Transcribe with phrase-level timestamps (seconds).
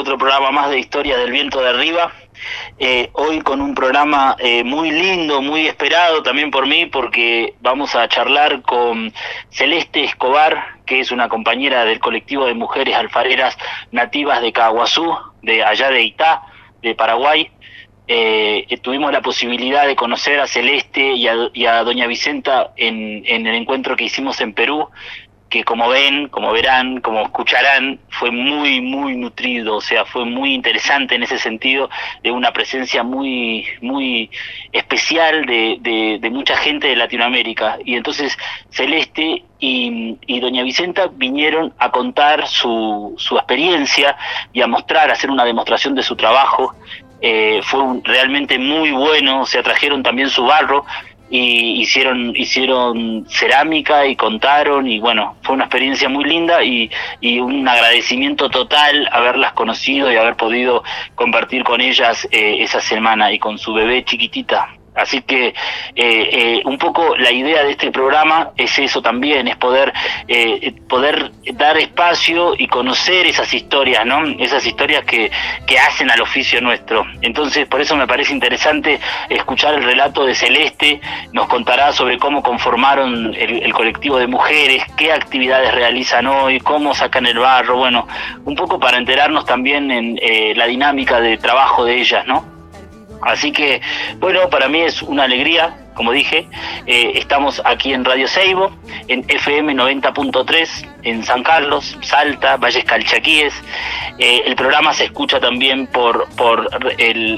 [0.00, 2.10] otro programa más de Historia del Viento de Arriba.
[2.78, 7.94] Eh, hoy con un programa eh, muy lindo, muy esperado también por mí, porque vamos
[7.94, 9.12] a charlar con
[9.50, 13.58] Celeste Escobar, que es una compañera del colectivo de mujeres alfareras
[13.92, 16.44] nativas de Caguazú, de allá de Itá,
[16.80, 17.50] de Paraguay.
[18.08, 23.22] Eh, tuvimos la posibilidad de conocer a Celeste y a, y a Doña Vicenta en,
[23.26, 24.88] en el encuentro que hicimos en Perú,
[25.50, 30.54] que como ven, como verán, como escucharán, fue muy, muy nutrido, o sea, fue muy
[30.54, 31.90] interesante en ese sentido,
[32.22, 34.30] de una presencia muy, muy
[34.72, 37.78] especial de, de, de mucha gente de Latinoamérica.
[37.84, 38.38] Y entonces
[38.70, 44.16] Celeste y, Doña Vicenta vinieron a contar su, su experiencia
[44.52, 46.74] y a mostrar, a hacer una demostración de su trabajo.
[47.22, 50.86] Eh, fue realmente muy bueno, o sea, trajeron también su barro,
[51.30, 57.38] y hicieron hicieron cerámica y contaron y bueno fue una experiencia muy linda y, y
[57.38, 60.82] un agradecimiento total haberlas conocido y haber podido
[61.14, 65.54] compartir con ellas eh, esa semana y con su bebé chiquitita Así que eh,
[65.94, 69.92] eh, un poco la idea de este programa es eso también, es poder
[70.26, 74.24] eh, poder dar espacio y conocer esas historias, ¿no?
[74.38, 75.30] Esas historias que,
[75.66, 77.06] que hacen al oficio nuestro.
[77.22, 81.00] Entonces, por eso me parece interesante escuchar el relato de Celeste,
[81.32, 86.94] nos contará sobre cómo conformaron el, el colectivo de mujeres, qué actividades realizan hoy, cómo
[86.94, 88.06] sacan el barro, bueno,
[88.44, 92.59] un poco para enterarnos también en eh, la dinámica de trabajo de ellas, ¿no?
[93.22, 93.80] Así que,
[94.18, 96.48] bueno, para mí es una alegría, como dije,
[96.86, 98.70] eh, estamos aquí en Radio Seibo,
[99.06, 103.52] en FM 90.3, en San Carlos, Salta, Valles Calchaquíes.
[104.18, 106.70] Eh, el programa se escucha también por, por,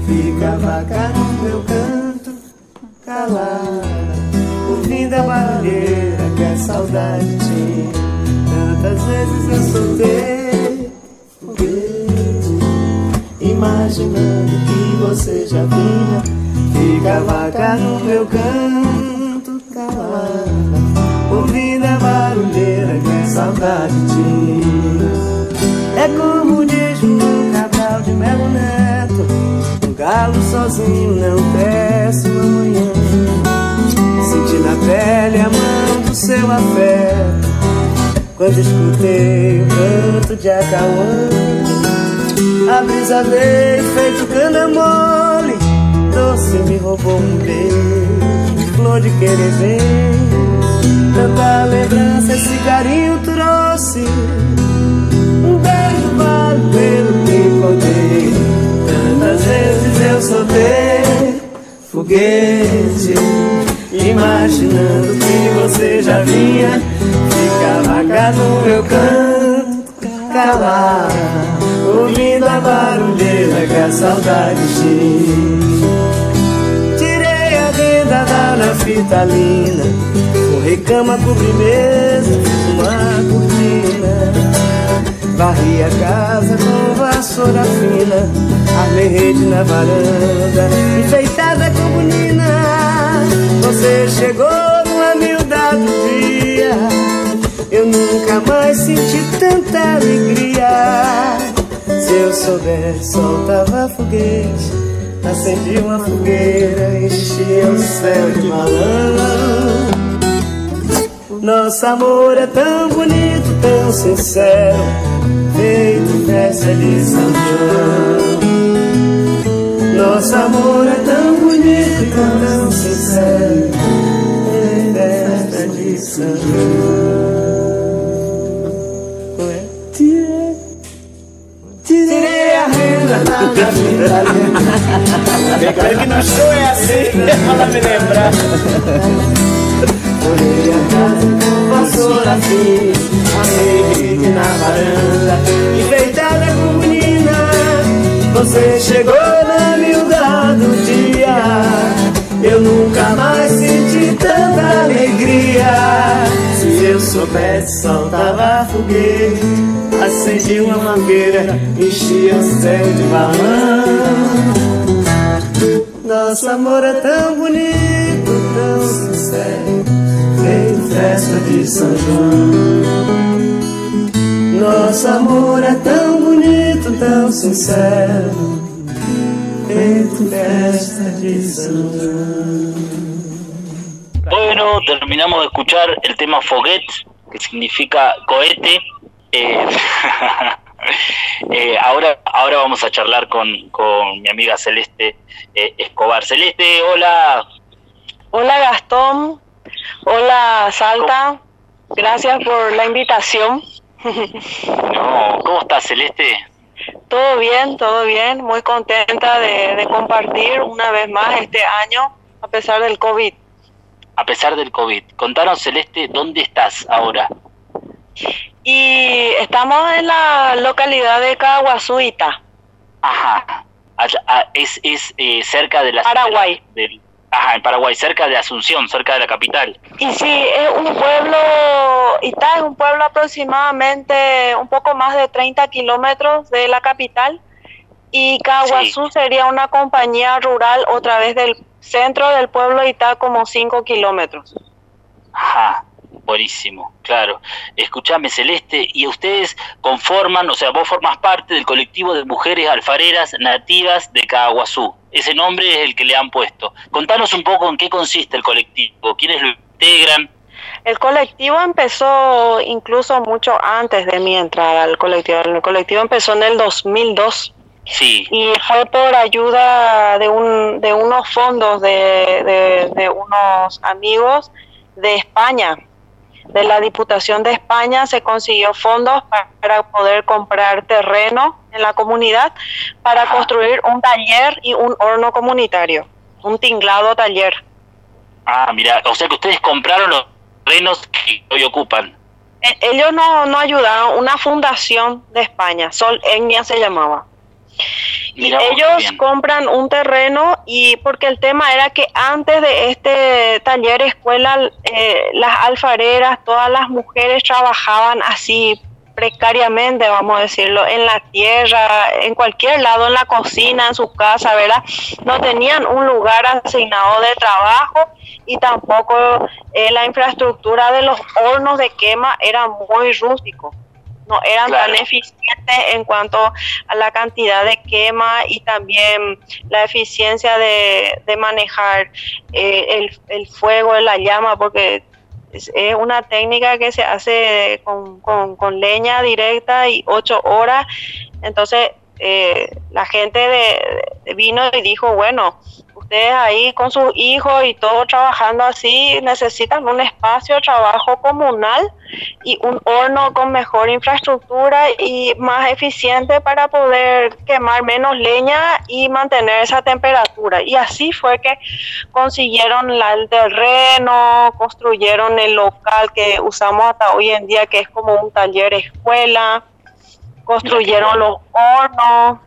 [0.06, 2.34] ficava cá no meu canto,
[3.04, 3.82] calada,
[4.70, 7.92] ouvindo a barulheira que a saudade tinha.
[8.82, 10.92] Tantas vezes eu soltei
[11.40, 12.58] foguete,
[13.40, 16.22] imaginando que você já vinha,
[16.72, 20.50] ficava cá no meu canto, calada,
[21.30, 25.22] ouvindo a barulheira que a saudade tinha.
[25.94, 27.18] É como diz o
[27.52, 28.91] Cabral de Melo um
[30.02, 32.92] galo sozinho não desce uma manhã.
[34.24, 37.48] Senti na pele a mão do seu afeto,
[38.36, 41.28] quando escutei o canto de Acauã.
[42.68, 45.54] A brisa veio feito cana mole
[46.14, 49.78] Doce me roubou um beijo Flor de querer
[51.14, 54.04] Tanta lembrança esse carinho trouxe
[55.44, 58.51] Um beijo vale pelo que encontrei
[59.42, 61.40] Tantas vezes eu soltei
[61.90, 63.14] Foguete
[63.92, 66.80] Imaginando que você já vinha.
[67.30, 69.84] Ficava cá no meu canto
[70.32, 71.12] Calada
[71.86, 75.92] Ouvindo a barulheira que a saudade tinha.
[76.96, 79.84] Tirei a renda da naftalina
[80.52, 82.40] Forrei cama, cobri mesa,
[82.72, 84.32] uma cortina.
[85.36, 88.28] Varri a casa com vassoura fina
[88.82, 93.22] Armei rede na varanda, enfeitada com bonina
[93.62, 94.48] Você chegou
[94.86, 97.12] numa humildade dia
[97.84, 101.38] nunca mais senti tanta alegria.
[101.86, 104.72] Se eu soubesse, soltava foguete,
[105.28, 109.90] acendia uma fogueira, enchia o céu de balão.
[111.40, 114.78] Nosso amor é tão bonito, tão sincero,
[115.62, 118.42] feito festa de São João.
[119.96, 123.70] Nosso amor é tão bonito, tão sincero,
[124.92, 127.32] festa de São João.
[131.84, 134.24] Tirei a renda da minha vida.
[135.60, 137.04] Espero que no show é assim,
[137.46, 138.32] para me lembrar.
[140.24, 143.02] Olhei a casa com vassoura fiz
[143.34, 145.38] Amei na varanda
[145.78, 147.32] Enfeitada com menina
[148.34, 151.36] Você chegou na miúda do dia.
[152.42, 156.24] Eu nunca mais senti tanta alegria.
[156.58, 159.40] Se eu soubesse soltava foguete
[160.04, 164.32] Acendia uma mangueira Enchia o céu de balão.
[166.04, 169.84] Nosso amor é tão bonito, tão sincero
[170.42, 173.31] feito festa de São João.
[174.62, 178.30] Nosso amor é tão bonito, tão sincero,
[179.66, 182.72] feito festa de São João.
[184.30, 186.86] Bueno, terminamos de escuchar el tema Foguet,
[187.32, 188.78] que significa cohete.
[189.32, 189.66] Eh,
[191.50, 195.16] eh, ahora, ahora vamos a charlar con, con mi amiga Celeste
[195.56, 196.24] eh, Escobar.
[196.24, 197.48] Celeste, hola.
[198.30, 199.40] Hola Gastón,
[200.04, 201.40] hola Salta,
[201.96, 203.60] gracias por la invitación.
[204.04, 206.36] No, ¿Cómo estás, Celeste?
[207.08, 212.48] Todo bien, todo bien, muy contenta de, de compartir una vez más este año a
[212.48, 213.32] pesar del COVID.
[214.16, 215.04] A pesar del COVID.
[215.16, 217.28] Contanos, Celeste, ¿dónde estás ahora?
[218.64, 222.40] Y estamos en la localidad de Caguazuita,
[223.00, 223.64] Ajá.
[223.96, 226.02] Allá- ah, es es eh, cerca de la...
[226.02, 226.60] Paraguay.
[226.74, 227.00] del-
[227.32, 229.78] ajá, en Paraguay, cerca de Asunción, cerca de la capital.
[229.98, 231.36] Y sí, es un pueblo,
[232.20, 237.40] Itá es un pueblo aproximadamente un poco más de 30 kilómetros de la capital
[238.10, 243.82] y Caguazú sería una compañía rural otra vez del centro del pueblo Itá como 5
[243.84, 244.54] kilómetros.
[245.32, 245.86] Ajá,
[246.24, 247.40] buenísimo, claro.
[247.76, 253.34] Escuchame, Celeste, y ustedes conforman, o sea, vos formas parte del colectivo de mujeres alfareras
[253.38, 254.94] nativas de Caguazú.
[255.12, 256.74] Ese nombre es el que le han puesto.
[256.90, 260.30] Contanos un poco en qué consiste el colectivo, quiénes lo integran.
[260.84, 265.40] El colectivo empezó incluso mucho antes de mi entrada al colectivo.
[265.44, 267.54] El colectivo empezó en el 2002
[267.84, 274.52] Sí, y fue por ayuda de, un, de unos fondos de, de, de unos amigos
[274.94, 275.76] de España.
[276.48, 281.92] De la Diputación de España se consiguió fondos pa- para poder comprar terreno en la
[281.94, 282.52] comunidad
[283.02, 286.06] para construir un taller y un horno comunitario,
[286.42, 287.54] un tinglado taller.
[288.46, 290.26] ah, mira, o sea que ustedes compraron los
[290.64, 292.14] terrenos que hoy ocupan.
[292.60, 297.24] E- Ellos no, no ayudaron, una fundación de España, Sol Etnia se llamaba.
[298.34, 304.00] Qué ellos compran un terreno y porque el tema era que antes de este taller
[304.02, 308.80] escuela, eh, las alfareras, todas las mujeres trabajaban así
[309.14, 314.12] precariamente, vamos a decirlo, en la tierra, en cualquier lado, en la cocina, en su
[314.12, 314.82] casa, ¿verdad?
[315.24, 318.08] No tenían un lugar asignado de trabajo
[318.46, 319.14] y tampoco
[319.74, 323.74] eh, la infraestructura de los hornos de quema era muy rústico.
[324.26, 324.92] No eran Claro.
[324.92, 326.38] tan eficientes en cuanto
[326.86, 329.38] a la cantidad de quema y también
[329.68, 332.10] la eficiencia de, de manejar
[332.52, 335.02] eh, el, el fuego, la llama, porque
[335.52, 340.86] es, es una técnica que se hace con, con- con leña directa y ocho horas.
[341.42, 341.90] Entonces,
[342.24, 345.58] eh, la gente de, vino y dijo, bueno,
[345.96, 351.90] ustedes ahí con sus hijos y todo trabajando así, necesitan un espacio de trabajo comunal
[352.44, 359.08] y un horno con mejor infraestructura y más eficiente para poder quemar menos leña y
[359.08, 360.62] mantener esa temperatura.
[360.62, 361.58] Y así fue que
[362.12, 368.14] consiguieron el terreno, construyeron el local que usamos hasta hoy en día, que es como
[368.14, 369.64] un taller escuela,
[370.60, 372.38] construyeron los hornos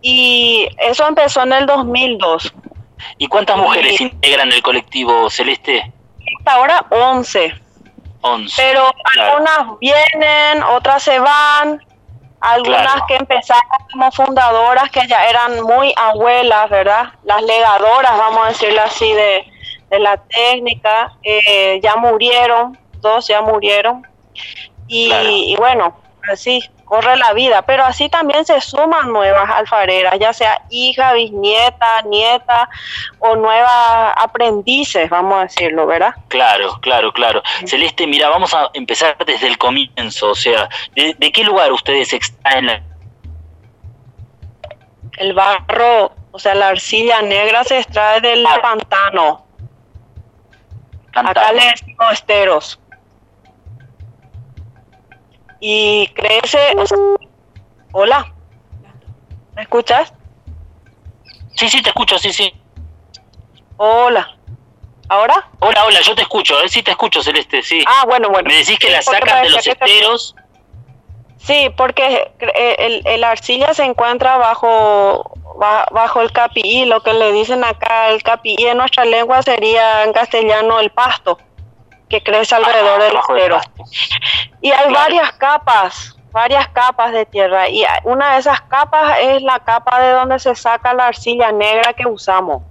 [0.00, 2.52] y eso empezó en el 2002.
[3.18, 5.92] ¿Y cuántas mujeres integran el colectivo Celeste?
[6.38, 7.54] Hasta ahora 11.
[8.22, 8.54] 11.
[8.62, 9.32] Pero Claro.
[9.32, 11.82] algunas vienen, otras se van,
[12.40, 13.04] algunas Claro.
[13.08, 17.04] que empezaron como fundadoras que ya eran muy abuelas, ¿verdad?
[17.24, 19.44] Las legadoras, vamos a decirlo así, de,
[19.90, 24.06] de la técnica, eh, ya murieron, dos ya murieron.
[24.92, 25.96] Y, bueno,
[26.32, 32.02] así corre la vida, pero así también se suman nuevas alfareras, ya sea hija, bisnieta,
[32.02, 32.68] nieta
[33.20, 36.12] o nuevas aprendices, vamos a decirlo, ¿verdad?
[36.26, 37.44] Claro, claro, claro.
[37.64, 42.82] Celeste, mira, vamos a empezar desde el comienzo, o sea, ¿de, qué lugar ustedes extraen
[45.16, 48.58] El barro, o sea, la arcilla negra se extrae del ah.
[48.60, 49.46] pantano.
[51.14, 52.79] Acá le decimos esteros
[55.60, 56.58] y crece.
[57.92, 58.32] Hola,
[59.54, 60.12] ¿me escuchas?
[61.54, 62.52] Sí, sí, te escucho, sí, sí.
[63.76, 64.36] Hola.
[65.08, 65.48] ¿Ahora?
[65.58, 67.82] Hola, hola, yo te escucho, ver si te escucho, Celeste, sí.
[67.86, 68.48] Ah, bueno, bueno.
[68.48, 70.36] Me decís que la sacan de los esteros.
[71.38, 77.32] Sí, porque eh, el, el, arcilla se encuentra bajo bajo el capií, lo que le
[77.32, 81.38] dicen acá, el capií en nuestra lengua sería en castellano el pasto
[82.10, 83.60] que crece alrededor del estero.
[84.60, 87.68] Y hay varias capas, varias capas de tierra.
[87.68, 91.94] Y una de esas capas es la capa de donde se saca la arcilla negra
[91.94, 92.62] que usamos.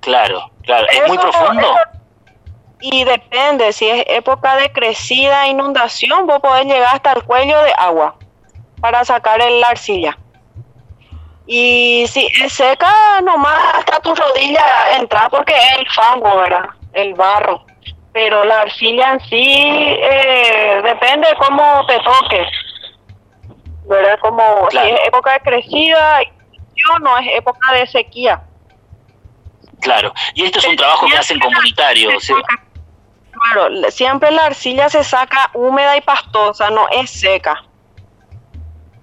[0.00, 0.86] Claro, claro.
[0.90, 1.74] ¿Es muy profundo?
[2.82, 7.72] y depende, si es época de crecida, inundación, vos podés llegar hasta el cuello de
[7.76, 8.16] agua
[8.80, 10.18] para sacar la arcilla.
[11.46, 14.64] Y si es seca, nomás hasta tu rodilla
[14.96, 16.64] entrar porque es el fango, ¿verdad?
[16.92, 17.66] El barro
[18.12, 22.46] pero la arcilla en sí eh, depende de cómo te toque,
[23.86, 24.18] ¿verdad?
[24.20, 26.20] Como si es época de crecida,
[27.00, 28.42] no es época de sequía.
[29.80, 32.10] Claro, y esto es un trabajo que hacen comunitario.
[33.32, 37.64] Claro, siempre la arcilla se saca húmeda y pastosa, no es seca.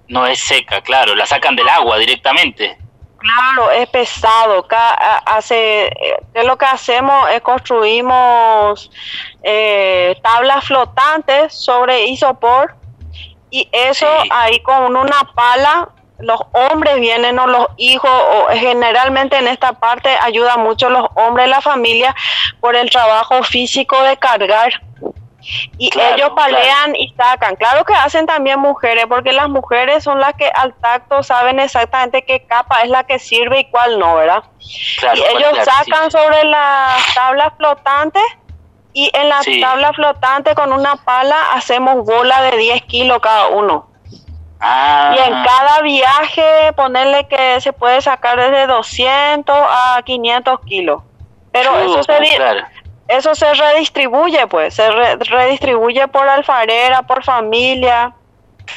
[0.06, 2.78] No es seca, claro, la sacan del agua directamente.
[3.18, 4.66] Claro, es pesado.
[5.26, 5.90] Hace,
[6.32, 7.28] ¿qué lo que hacemos?
[7.30, 8.90] Es construimos
[9.42, 12.76] eh, tablas flotantes sobre isopor
[13.50, 19.46] y eso ahí con una pala los hombres vienen o los hijos, o generalmente en
[19.46, 22.14] esta parte ayuda mucho los hombres, la familia,
[22.60, 24.72] por el trabajo físico de cargar
[25.78, 27.56] y ellos palean y sacan.
[27.56, 32.24] Claro que hacen también mujeres, porque las mujeres son las que al tacto saben exactamente
[32.24, 34.42] qué capa es la que sirve y cuál no, ¿verdad?
[34.60, 38.22] y ellos sacan sobre las tablas flotantes
[38.92, 43.88] y en las tablas flotantes con una pala hacemos bola de 10 kilos cada uno.
[44.60, 45.14] Ah.
[45.14, 51.02] Y en cada viaje ponerle que se puede sacar desde 200 a 500 kilos.
[51.52, 52.12] Pero eso se,
[53.08, 58.12] eso se redistribuye, pues, se redistribuye por alfarera, por familia.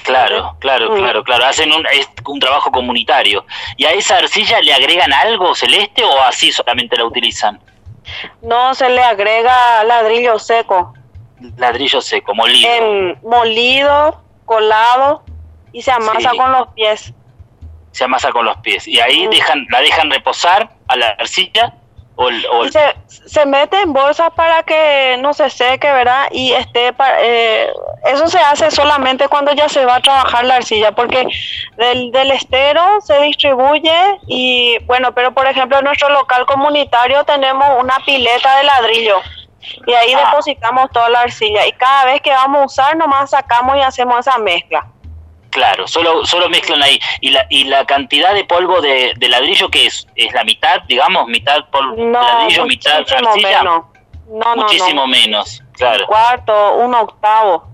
[0.03, 1.45] Claro, claro, claro, claro.
[1.45, 1.85] Hacen un,
[2.25, 3.45] un trabajo comunitario.
[3.75, 7.59] ¿Y a esa arcilla le agregan algo celeste o así solamente la utilizan?
[8.41, 10.93] No, se le agrega ladrillo seco.
[11.57, 13.17] Ladrillo seco, molido.
[13.23, 15.23] molido, colado
[15.73, 17.13] y se amasa con los pies.
[17.91, 18.87] Se amasa con los pies.
[18.87, 21.73] Y ahí dejan, la dejan reposar a la arcilla
[23.07, 26.27] se, mete en bolsa para que no se seque, ¿verdad?
[26.31, 27.71] Y esté, eh,
[28.05, 31.27] eso se hace solamente cuando ya se va a trabajar la arcilla, porque
[31.77, 37.65] del, del estero se distribuye y bueno, pero por ejemplo en nuestro local comunitario tenemos
[37.79, 39.21] una pileta de ladrillo
[39.85, 40.25] y ahí ah.
[40.25, 44.19] depositamos toda la arcilla y cada vez que vamos a usar nomás sacamos y hacemos
[44.19, 44.85] esa mezcla.
[45.51, 46.99] Claro, solo, solo mezclan ahí.
[47.19, 50.07] ¿Y la, y la cantidad de polvo de, ladrillo que es?
[50.15, 51.27] ¿Es la mitad, digamos?
[51.27, 53.61] ¿Mitad polvo de ladrillo, mitad arcilla?
[53.61, 53.85] Menos.
[54.29, 56.05] No, muchísimo menos, claro.
[56.05, 57.65] Un cuarto, un octavo.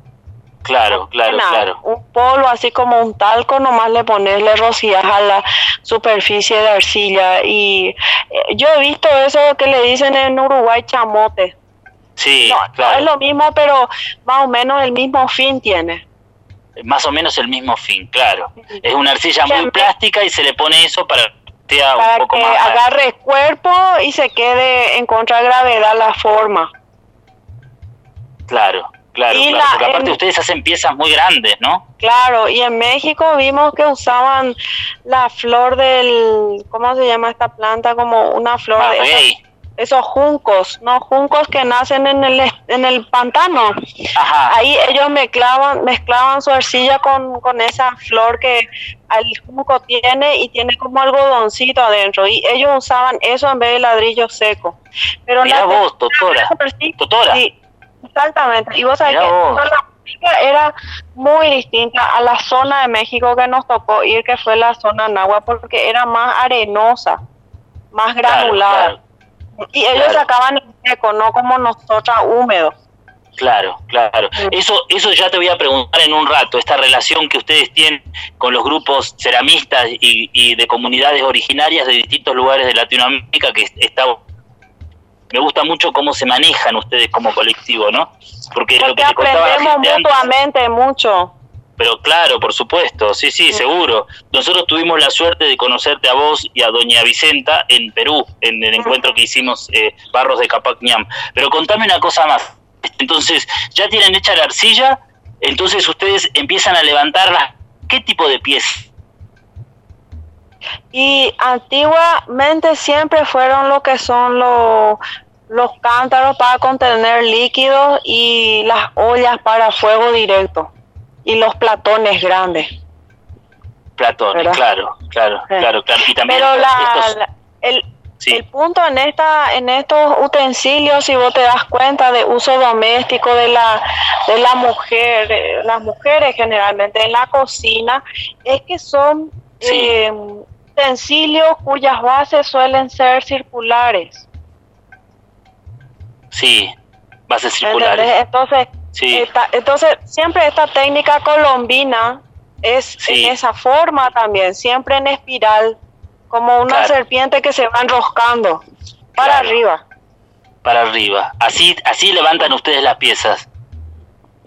[0.63, 1.79] Claro, claro, claro.
[1.84, 5.43] Un polvo así como un talco, nomás le pones, le rocías a la
[5.84, 7.43] superficie de arcilla.
[7.43, 7.89] Y
[8.29, 11.55] eh, yo he visto eso que le dicen en Uruguay chamote.
[12.15, 12.93] Sí, claro.
[12.93, 13.88] No es lo mismo, pero
[14.25, 16.07] más o menos el mismo fin tiene
[16.84, 18.51] más o menos el mismo fin, claro.
[18.81, 21.34] Es una arcilla muy plástica y se le pone eso para
[21.67, 23.72] que un poco que agarre cuerpo
[24.03, 26.72] y se quede en contragravedad la forma.
[28.48, 29.65] Claro, claro, claro.
[29.72, 31.88] porque aparte ustedes hacen piezas muy grandes, ¿no?
[31.98, 34.55] Claro, y en México vimos que usaban
[35.03, 37.96] la flor del, ¿cómo se llama esta planta?
[37.96, 39.38] Como una flor de
[39.77, 41.00] esos juncos, ¿no?
[41.00, 43.72] Juncos que nacen en el, en el pantano.
[44.55, 50.50] Ahí ellos mezclaban, mezclaban su arcilla con, con esa flor que el junco tiene y
[50.50, 52.27] tiene como algodoncito adentro.
[52.27, 54.79] Y ellos usaban eso en vez de ladrillo seco.
[55.25, 56.48] Pero Mira vos, doctora.
[57.34, 57.62] Sí,
[58.03, 58.77] exactamente.
[58.79, 59.24] Y vos sabés que
[60.22, 60.74] la era
[61.13, 65.07] muy distinta a la zona de México que nos tocó ir, que fue la zona
[65.07, 67.22] Nahua, porque era más arenosa,
[67.91, 69.07] más granular.
[69.74, 72.74] Y ellos sacaban en seco, no como nosotras húmedos.
[73.36, 74.30] Claro, claro.
[74.52, 78.02] Eso, eso ya te voy a preguntar en un rato, esta relación que ustedes tienen
[78.40, 83.68] con los grupos ceramistas y, y de comunidades originarias de distintos lugares de Latinoamérica, que
[83.78, 84.06] está
[85.34, 88.12] me gusta mucho cómo se manejan ustedes como colectivo, ¿no?
[88.54, 91.34] Porque, lo que aprendemos mutuamente mucho.
[91.77, 94.07] Pero claro, por supuesto, sí, sí, seguro.
[94.34, 98.63] Nosotros tuvimos la suerte de conocerte a vos y a doña Vicenta en Perú, en
[98.63, 100.79] el encuentro que hicimos eh, Barros de Capac
[101.36, 102.57] Pero contame una cosa más.
[102.98, 105.00] Entonces, ya tienen hecha la arcilla,
[105.39, 107.55] entonces ustedes empiezan a levantarla.
[107.88, 108.91] ¿Qué tipo de pies?
[110.91, 114.98] Y antiguamente siempre fueron lo que son los,
[115.48, 120.72] los cántaros para contener líquidos y las ollas para fuego directo
[121.27, 122.67] y los platones grandes.
[123.98, 126.01] Platones, claro, claro, claro, claro.
[126.07, 127.29] Y también Pero la,
[127.60, 127.84] el,
[128.27, 133.34] el punto en esta en estos utensilios, si vos te das cuenta de uso doméstico
[133.34, 133.81] de la
[134.27, 138.01] de la mujer, las mujeres generalmente en la cocina,
[138.46, 139.29] es que son
[139.60, 140.10] eh,
[140.72, 144.29] utensilios cuyas bases suelen ser circulares.
[146.29, 146.74] Sí,
[147.27, 148.22] bases circulares.
[148.22, 148.67] Entonces,
[149.51, 152.22] entonces, siempre esta técnica colombina
[152.62, 155.77] es en esa forma también, siempre en espiral,
[156.27, 158.62] como una serpiente que se va enroscando
[159.15, 159.86] para arriba.
[160.62, 161.32] Para arriba.
[161.39, 163.48] Así, así levantan ustedes las piezas.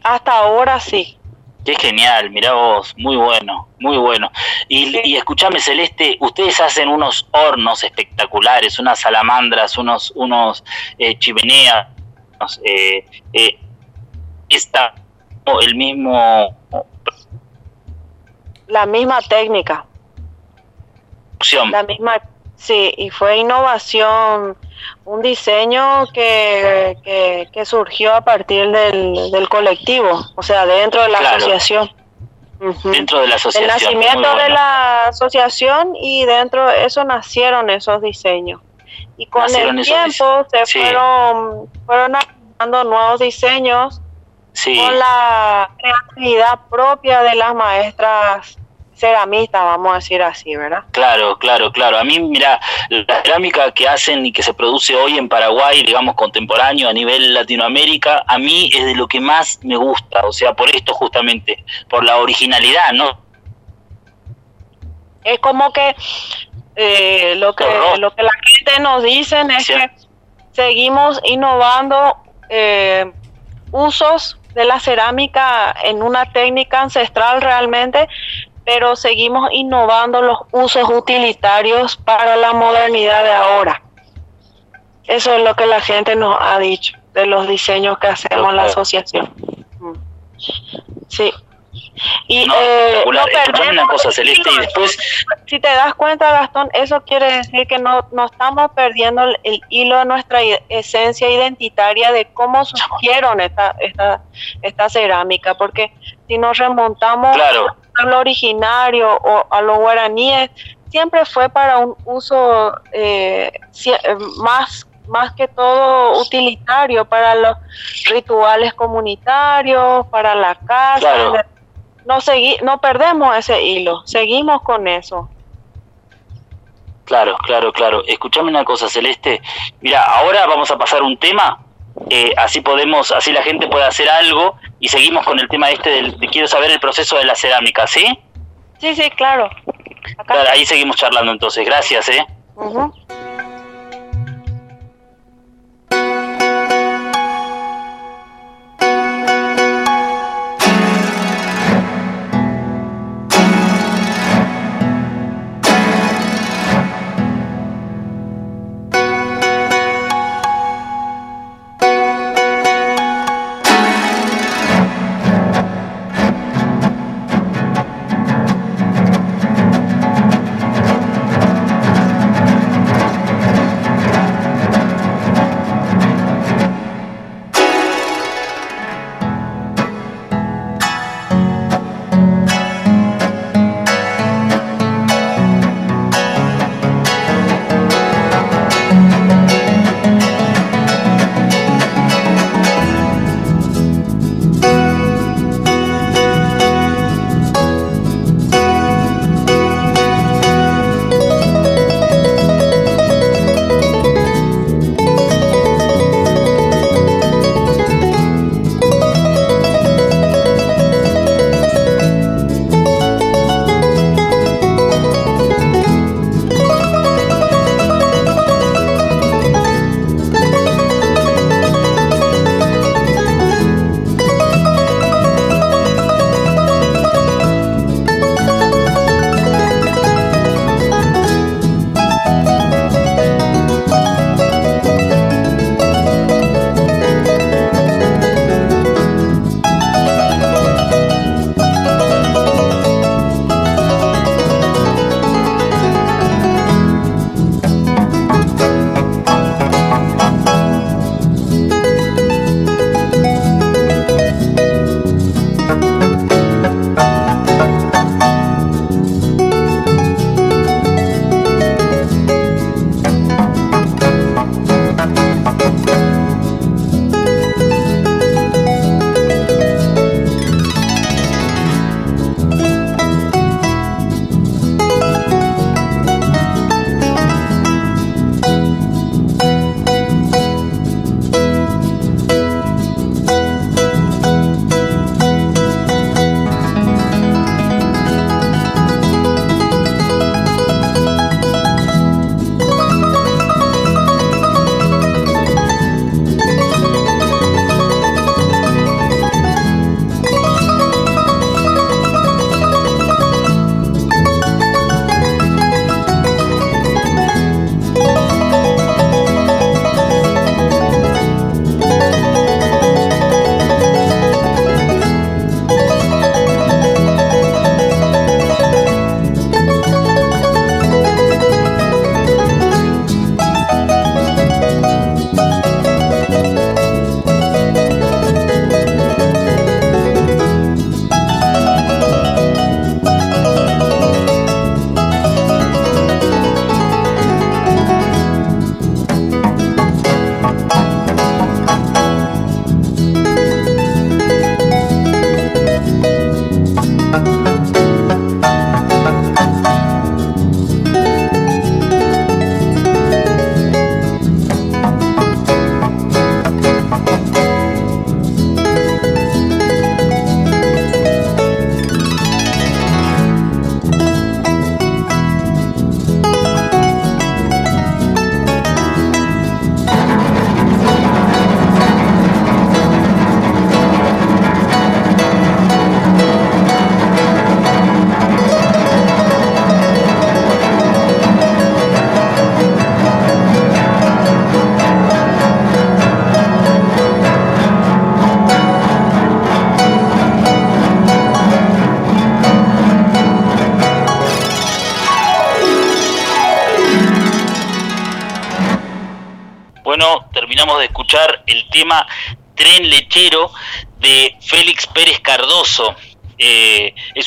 [0.03, 1.17] Hasta ahora sí.
[1.65, 4.31] Qué genial, mirá vos, muy bueno, muy bueno.
[4.69, 10.65] Y, y escúchame, Celeste, ustedes hacen unos hornos espectaculares, unas salamandras, unos, unos
[10.99, 11.87] eh, chimeneas,
[12.65, 13.59] eh, eh,
[14.57, 14.95] está
[15.63, 16.57] el mismo...
[18.69, 19.85] La misma técnica.
[21.71, 22.21] La misma,
[22.55, 24.57] sí, y fue innovación,
[25.05, 31.19] un diseño que, que, surgió a partir del, del, colectivo, o sea, dentro de la
[31.19, 31.91] asociación.
[32.85, 33.65] Dentro de la asociación.
[33.65, 38.61] El nacimiento de la asociación y dentro de eso nacieron esos diseños.
[39.17, 42.13] Y con el tiempo se fueron, fueron
[42.59, 44.01] dando nuevos diseños
[44.65, 48.59] con la creatividad propia de las maestras
[49.01, 50.85] ceramistas, vamos a decir así, ¿verdad?
[50.93, 51.97] Claro, claro, claro.
[51.97, 52.61] A mí, mira,
[52.91, 57.33] la cerámica que hacen y que se produce hoy en Paraguay, digamos, contemporáneo a nivel
[57.33, 61.65] Latinoamérica, a mí es de lo que más me gusta, o sea, por esto justamente,
[61.89, 63.19] por la originalidad, ¿no?
[65.25, 65.97] Es como que
[66.77, 67.65] eh, lo que
[67.99, 69.91] lo que la gente nos dicen es que
[70.53, 72.17] seguimos innovando
[72.49, 73.11] eh,
[73.71, 78.09] usos de la cerámica en una técnica ancestral realmente,
[78.65, 83.83] pero seguimos innovando los usos utilitarios para la modernidad de ahora.
[85.05, 88.57] Eso es lo que la gente nos ha dicho de los diseños que hacemos en
[88.57, 89.33] la asociación.
[91.09, 91.33] Sí.
[92.29, 94.97] Y no, eh, una cosa, Celeste, y después...
[95.47, 99.99] Si te das cuenta, Gastón, eso quiere decir que no, no estamos perdiendo el, hilo
[99.99, 104.23] de nuestra esencia identitaria de cómo surgieron esta, esta,
[104.63, 105.93] esta cerámica, porque
[106.29, 110.51] si nos remontamos a lo originario o a los guaraníes,
[110.91, 113.53] siempre fue para un uso eh,
[114.39, 117.57] más más que todo utilitario para los
[118.11, 121.45] rituales comunitarios, para la casa,
[122.07, 125.29] no, segui no perdemos ese hilo, seguimos con eso.
[127.05, 128.05] Claro, claro, claro.
[128.07, 129.43] Escuchame una cosa, Celeste.
[129.81, 131.59] Mira, ahora vamos a pasar un tema,
[132.09, 135.91] eh, así podemos, así la gente puede hacer algo y seguimos con el tema este
[135.91, 138.19] del, de quiero saber el proceso de la cerámica, ¿sí?
[138.79, 139.51] Sí, sí, claro.
[140.53, 141.67] ahí seguimos charlando entonces.
[141.67, 142.25] Gracias, ¿eh?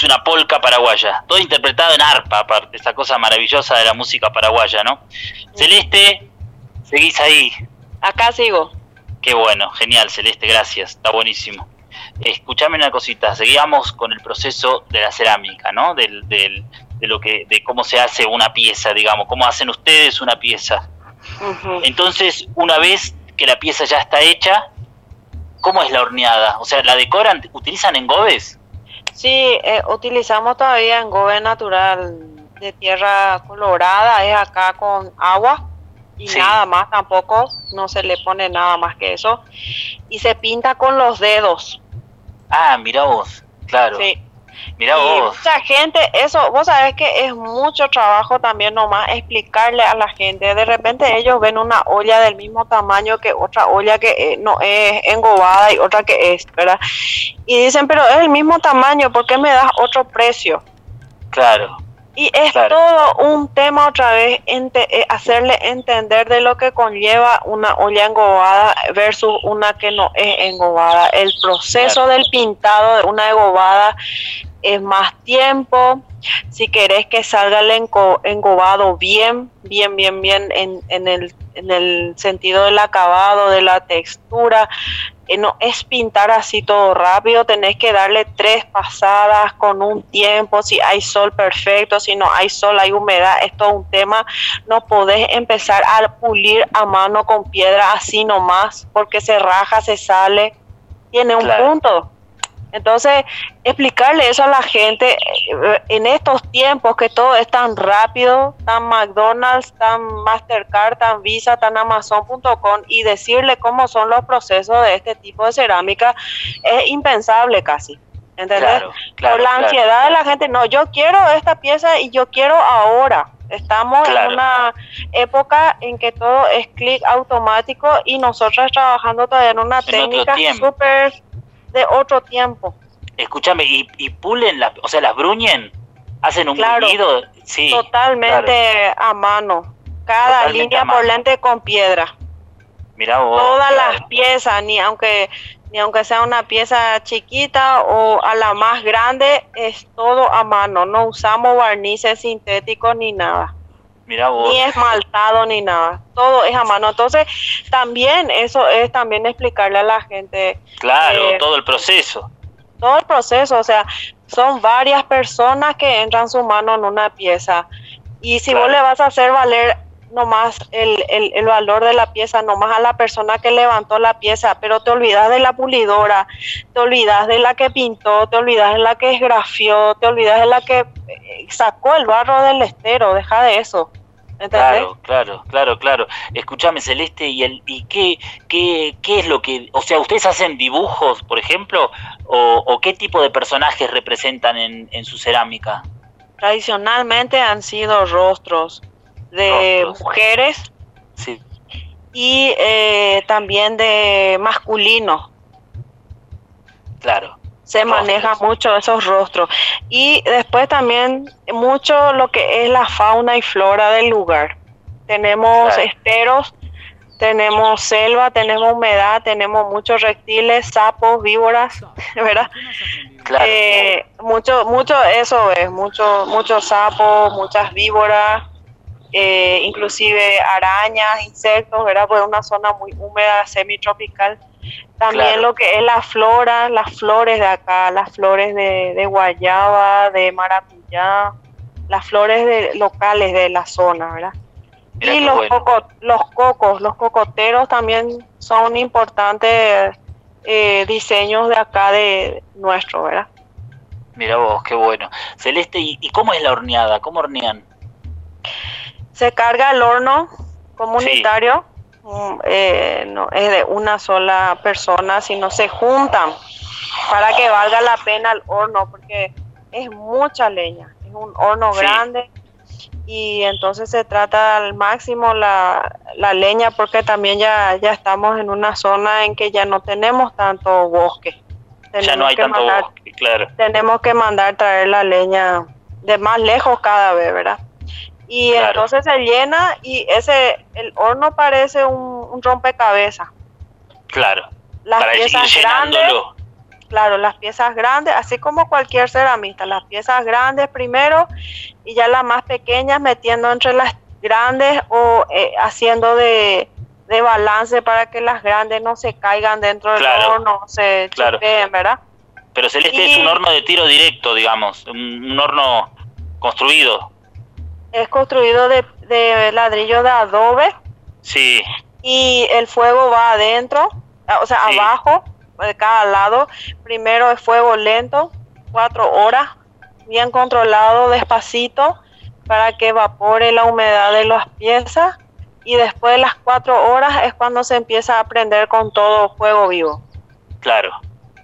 [0.03, 4.31] Es una polca paraguaya, todo interpretado en arpa, aparte, esa cosa maravillosa de la música
[4.31, 4.99] paraguaya, ¿no?
[5.55, 6.29] Celeste,
[6.83, 7.51] seguís ahí.
[8.01, 8.71] Acá sigo.
[9.21, 11.67] Qué bueno, genial, Celeste, gracias, está buenísimo.
[12.19, 15.95] Escuchame una cosita, seguíamos con el proceso de la cerámica, ¿no?
[15.95, 16.65] Del, del,
[16.97, 20.89] de lo que, de cómo se hace una pieza, digamos, cómo hacen ustedes una pieza.
[21.83, 24.67] Entonces, una vez que la pieza ya está hecha,
[25.61, 26.59] ¿cómo es la horneada?
[26.59, 27.41] O sea, ¿la decoran?
[27.53, 28.59] ¿Utilizan engobes?
[29.13, 32.17] Sí, eh, utilizamos todavía engobe natural
[32.59, 35.69] de tierra colorada, es acá con agua
[36.17, 39.41] y nada más tampoco, no se le pone nada más que eso.
[40.09, 41.81] Y se pinta con los dedos.
[42.49, 43.97] Ah, mira vos, claro.
[43.97, 44.22] Sí.
[44.77, 45.37] Mira vos.
[45.37, 50.53] Mucha gente, eso, vos sabés que es mucho trabajo también nomás explicarle a la gente.
[50.53, 54.57] De repente ellos ven una olla del mismo tamaño que otra olla que eh, no
[54.61, 56.79] es engobada y otra que es, ¿verdad?
[57.45, 60.63] Y dicen, pero es el mismo tamaño, ¿por qué me das otro precio?
[61.29, 61.82] Claro.
[62.15, 67.73] Y es todo un tema otra vez, eh, hacerle entender de lo que conlleva una
[67.75, 71.07] olla engobada versus una que no es engobada.
[71.07, 73.95] El proceso del pintado de una engobada
[74.61, 76.01] es más tiempo.
[76.51, 77.71] Si querés que salga el
[78.23, 83.81] engobado bien, bien, bien, bien en, en, el, en el sentido del acabado, de la
[83.87, 84.69] textura,
[85.27, 90.61] eh, no es pintar así todo rápido, tenés que darle tres pasadas con un tiempo,
[90.61, 94.25] si hay sol perfecto, si no hay sol, hay humedad, es todo un tema,
[94.67, 99.97] no podés empezar a pulir a mano con piedra así nomás, porque se raja, se
[99.97, 100.53] sale,
[101.11, 102.12] tiene un punto.
[102.73, 103.23] Entonces,
[103.63, 108.83] explicarle eso a la gente eh, en estos tiempos que todo es tan rápido, tan
[108.83, 115.13] McDonald's, tan Mastercard, tan Visa, tan Amazon.com y decirle cómo son los procesos de este
[115.15, 116.15] tipo de cerámica
[116.63, 117.99] es impensable casi.
[118.37, 118.81] ¿Entendés?
[119.21, 123.29] Por la ansiedad de la gente, no, yo quiero esta pieza y yo quiero ahora.
[123.49, 124.73] Estamos en una
[125.11, 131.13] época en que todo es clic automático y nosotros trabajando todavía en una técnica súper
[131.73, 132.73] de otro tiempo.
[133.17, 135.71] Escúchame, ¿y, y pulen, las, o sea, las bruñen?
[136.21, 136.87] ¿Hacen un claro,
[137.43, 137.69] Sí.
[137.69, 139.75] Totalmente a mano.
[140.05, 142.15] Cada línea por lente con piedra.
[142.95, 143.41] Mira vos.
[143.41, 145.29] Todas las piezas, ni aunque
[145.73, 150.85] ni aunque sea una pieza chiquita o a la más grande, es todo a mano.
[150.85, 153.55] No usamos barnices sintéticos ni nada.
[154.05, 154.49] Mira vos.
[154.49, 156.01] Ni esmaltado ni nada.
[156.13, 156.89] Todo es a mano.
[156.89, 157.25] Entonces,
[157.69, 160.59] también eso es también explicarle a la gente.
[160.79, 162.29] Claro, eh, todo el proceso.
[162.79, 163.85] Todo el proceso, o sea,
[164.27, 167.67] son varias personas que entran su mano en una pieza.
[168.21, 169.77] Y si vos le vas a hacer valer
[170.13, 174.19] nomás el, el, el, valor de la pieza, nomás a la persona que levantó la
[174.19, 176.27] pieza, pero te olvidas de la pulidora,
[176.73, 180.45] te olvidas de la que pintó, te olvidas de la que esgrafió, te olvidas de
[180.45, 183.89] la que eh, sacó el barro del estero, deja de eso.
[184.49, 186.07] Claro, claro, claro, claro.
[186.33, 189.69] Escúchame, Celeste, ¿y, el, y qué, qué, qué es lo que...
[189.71, 191.91] O sea, ¿ustedes hacen dibujos, por ejemplo?
[192.25, 195.83] ¿O, o qué tipo de personajes representan en, en su cerámica?
[196.37, 198.81] Tradicionalmente han sido rostros,
[199.33, 200.71] de mujeres
[202.13, 205.31] y eh, también de masculinos.
[206.99, 207.37] Claro.
[207.63, 209.49] Se maneja mucho esos rostros.
[209.89, 214.57] Y después también mucho lo que es la fauna y flora del lugar.
[215.07, 216.53] Tenemos esteros,
[217.17, 221.83] tenemos selva, tenemos humedad, tenemos muchos reptiles, sapos, víboras,
[222.15, 222.51] ¿verdad?
[223.23, 223.45] Claro.
[223.47, 228.43] Eh, mucho, mucho eso es, mucho, muchos sapos, muchas víboras,
[229.15, 232.07] eh, inclusive arañas, insectos, ¿verdad?
[232.07, 234.39] Pues una zona muy húmeda, semitropical.
[234.97, 240.31] También lo que es la flora, las flores de acá, las flores de, guayaba, de
[240.31, 241.33] maracuyá,
[241.89, 244.33] las flores de, locales de la zona, ¿verdad?
[244.99, 245.47] y los,
[246.01, 249.95] los cocos, los cocoteros también son importantes
[250.43, 253.27] eh, diseños de acá de nuestro, ¿verdad?
[254.15, 255.09] Mira vos, qué bueno.
[255.37, 256.99] Celeste, ¿y, ¿y cómo es la horneada?
[256.99, 257.63] ¿Cómo hornean?
[259.13, 260.27] Se carga el horno
[260.75, 261.63] comunitario,
[262.03, 266.31] mm, eh, no es de una sola persona, sino se juntan
[267.09, 269.33] para que valga la pena el horno, porque
[269.71, 272.29] es mucha leña, es un horno grande
[273.05, 278.49] y entonces se trata al máximo la, la leña porque también ya, ya estamos en
[278.49, 281.41] una zona en que ya no tenemos tanto bosque.
[281.91, 283.47] Tenemos ya no hay tanto bosque, claro.
[283.57, 285.65] Tenemos que mandar traer la leña
[286.01, 287.59] de más lejos cada vez, ¿verdad?
[288.35, 293.27] Y entonces se llena y ese el horno parece un, un rompecabezas.
[294.07, 294.47] Claro.
[294.83, 296.35] Las para piezas grandes, llenándolo.
[296.89, 301.27] claro, las piezas grandes, así como cualquier ceramista, las piezas grandes primero
[301.85, 306.67] y ya las más pequeñas metiendo entre las grandes o eh, haciendo de,
[307.07, 310.33] de balance para que las grandes no se caigan dentro del Claro.
[310.33, 311.39] horno, se Claro.
[311.71, 311.99] ¿verdad?
[312.53, 314.85] Pero Celeste Y- es un horno de tiro directo, digamos.
[314.87, 315.91] Un, un horno
[316.39, 317.11] construido.
[317.93, 320.75] Es construido de, de ladrillo de adobe
[321.21, 321.61] Sí,
[322.01, 323.87] y el fuego va adentro,
[324.27, 324.77] ah, o sea, Sí.
[324.77, 325.23] abajo,
[325.59, 326.47] de cada lado.
[326.83, 328.29] Primero es fuego lento,
[328.73, 329.47] cuatro horas,
[330.07, 331.97] bien controlado, despacito,
[332.45, 335.17] para que evapore la humedad de las piezas.
[335.63, 339.69] Y después de las cuatro horas es cuando se empieza a prender con todo fuego
[339.69, 340.01] vivo.
[340.59, 340.91] claro.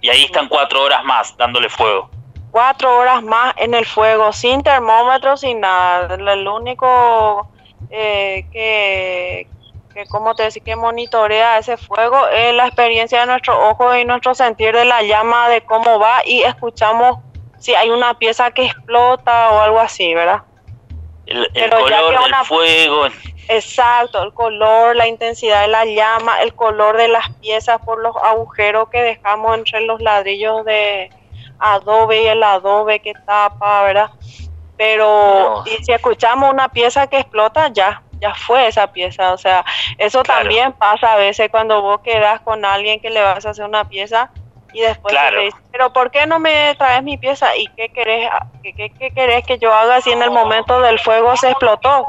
[0.02, 2.10] Y ahí están cuatro horas más dándole fuego.
[2.50, 6.14] Cuatro horas más en el fuego, sin termómetro, sin nada.
[6.14, 7.48] El único
[7.90, 9.46] eh, que,
[9.94, 14.04] que, como te decía, que monitorea ese fuego es la experiencia de nuestro ojo y
[14.04, 17.18] nuestro sentir de la llama, de cómo va y escuchamos
[17.58, 20.42] si hay una pieza que explota o algo así, ¿verdad?
[21.26, 23.06] El, el Pero ya color del fuego.
[23.48, 28.16] Exacto, el color, la intensidad de la llama, el color de las piezas por los
[28.22, 31.10] agujeros que dejamos entre los ladrillos de
[31.60, 34.10] adobe y el adobe que tapa, ¿verdad?
[34.76, 35.64] Pero No.
[35.66, 39.32] y si escuchamos una pieza que explota, ya, ya fue esa pieza.
[39.32, 39.64] O sea,
[39.98, 40.40] eso Claro.
[40.40, 43.88] también pasa a veces cuando vos quedas con alguien que le vas a hacer una
[43.88, 44.30] pieza
[44.72, 45.36] y después Claro.
[45.38, 47.54] te dice, pero ¿por qué no me traes mi pieza?
[47.56, 48.30] ¿Y qué querés,
[48.62, 52.06] qué, qué- qué querés que yo haga si en el momento del fuego se explotó?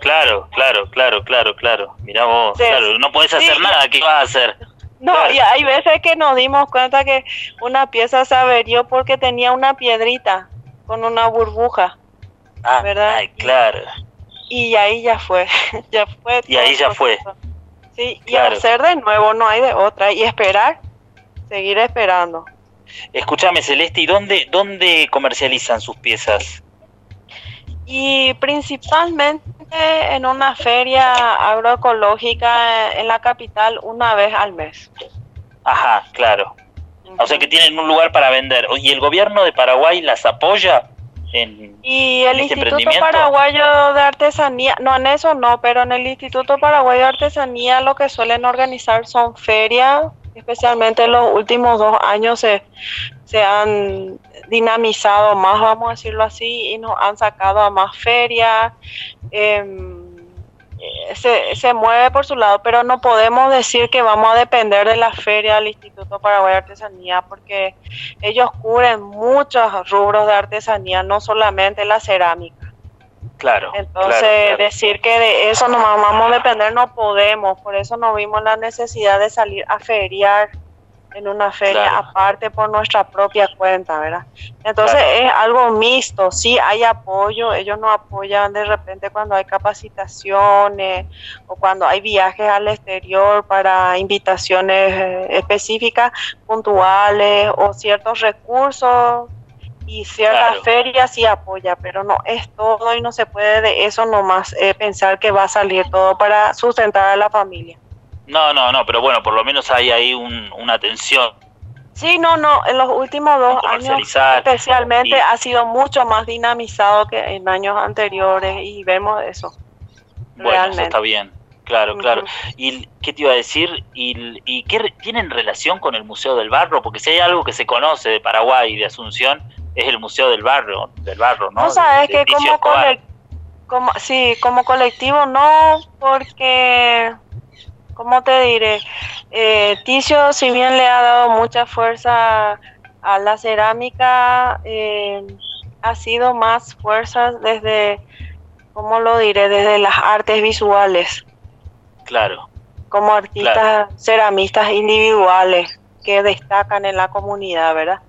[0.00, 1.94] Claro, claro, claro, claro, claro.
[2.00, 2.64] Mirá vos, Sí.
[2.66, 3.62] claro, no podés hacer Sí.
[3.62, 3.88] nada.
[3.88, 4.56] ¿Qué vas a hacer?
[5.04, 7.24] No, y hay veces que nos dimos cuenta que
[7.60, 10.48] una pieza se averió porque tenía una piedrita
[10.86, 11.98] con una burbuja
[12.62, 13.16] Ah, ¿Verdad?
[13.16, 13.80] ay, claro.
[14.48, 15.46] y ahí ya fue,
[15.92, 16.40] ya fue.
[16.46, 17.18] Y ahí ya fue.
[17.94, 20.80] Sí, y hacer de nuevo, no hay de otra, y esperar,
[21.48, 22.46] seguir esperando.
[23.12, 26.62] Escúchame, Celeste, ¿y dónde, dónde comercializan sus piezas?
[27.86, 34.90] Y principalmente en una feria agroecológica en la capital una vez al mes.
[35.64, 36.54] Ajá, claro.
[37.18, 38.66] O sea que tienen un lugar para vender.
[38.76, 40.88] ¿Y el gobierno de Paraguay las apoya
[41.32, 43.00] en, Y el ¿En este Instituto?
[43.00, 47.94] Paraguayo de Artesanía, no en eso no, pero en el Instituto Paraguayo de Artesanía lo
[47.94, 52.62] que suelen organizar son ferias, especialmente en los últimos dos años se,
[53.24, 58.72] se han dinamizado más, vamos a decirlo así, y nos han sacado a más ferias.
[59.30, 60.04] em,
[60.84, 64.86] eh, se, se mueve por su lado, pero no podemos decir que vamos a depender
[64.86, 67.74] de la feria del Instituto Paraguayo de Artesanía, porque
[68.20, 72.74] ellos cubren muchos rubros de artesanía, no solamente la cerámica.
[73.38, 73.72] Claro.
[73.74, 74.64] Entonces, claro, claro.
[74.64, 78.56] decir que de eso nos vamos a depender no podemos, por eso no vimos la
[78.56, 80.50] necesidad de salir a feriar
[81.14, 82.06] en una feria Claro.
[82.08, 84.24] aparte por nuestra propia cuenta, ¿verdad?
[84.62, 85.26] Entonces Claro.
[85.26, 91.06] es algo mixto, sí hay apoyo, ellos nos apoyan de repente cuando hay capacitaciones
[91.46, 96.10] o cuando hay viajes al exterior para invitaciones eh, específicas,
[96.46, 99.30] puntuales o ciertos recursos
[99.86, 100.62] y ciertas Claro.
[100.62, 104.74] ferias sí apoya, pero no es todo y no se puede de eso nomás eh,
[104.74, 107.78] pensar que va a salir todo para sustentar a la familia.
[108.26, 111.32] No, no, no, pero bueno, por lo menos hay ahí un, una atención.
[111.92, 114.00] Sí, no, no, en los últimos dos años
[114.38, 119.52] especialmente y- ha sido mucho más dinamizado que en años anteriores y vemos eso.
[120.36, 121.32] Bueno, eso está bien.
[121.64, 122.24] Claro, claro.
[122.58, 123.84] ¿Y qué te iba a decir?
[123.94, 126.82] ¿Y, y qué tienen relación con el Museo del Barro?
[126.82, 129.40] Porque si hay algo que se conoce de Paraguay y de Asunción,
[129.74, 131.62] es el Museo del Barro, del Barro, ¿no?
[131.62, 133.00] No, sabes De- de que como, cole-
[133.66, 137.14] como sí, como colectivo no, porque,
[137.94, 138.80] ¿cómo te diré?
[139.30, 142.58] Eh, Ticio, si bien le ha dado mucha fuerza
[143.02, 145.22] a la cerámica, eh,
[145.82, 148.00] ha sido más fuerza desde,
[148.72, 149.48] ¿cómo lo diré?
[149.48, 151.24] Desde las artes visuales,
[152.04, 152.48] Claro,
[152.88, 158.00] como artistas ceramistas individuales que destacan en la comunidad, ¿verdad?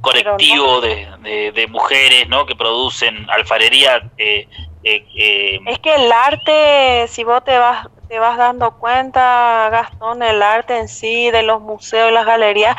[0.00, 2.44] colectivo de, de, de mujeres, ¿no?
[2.44, 4.02] Que producen alfarería.
[4.18, 4.46] Eh,
[4.84, 10.22] eh, eh, Es que el arte, si vos te vas, te vas dando cuenta, Gastón,
[10.22, 12.76] el arte en sí, de los museos y las galerías,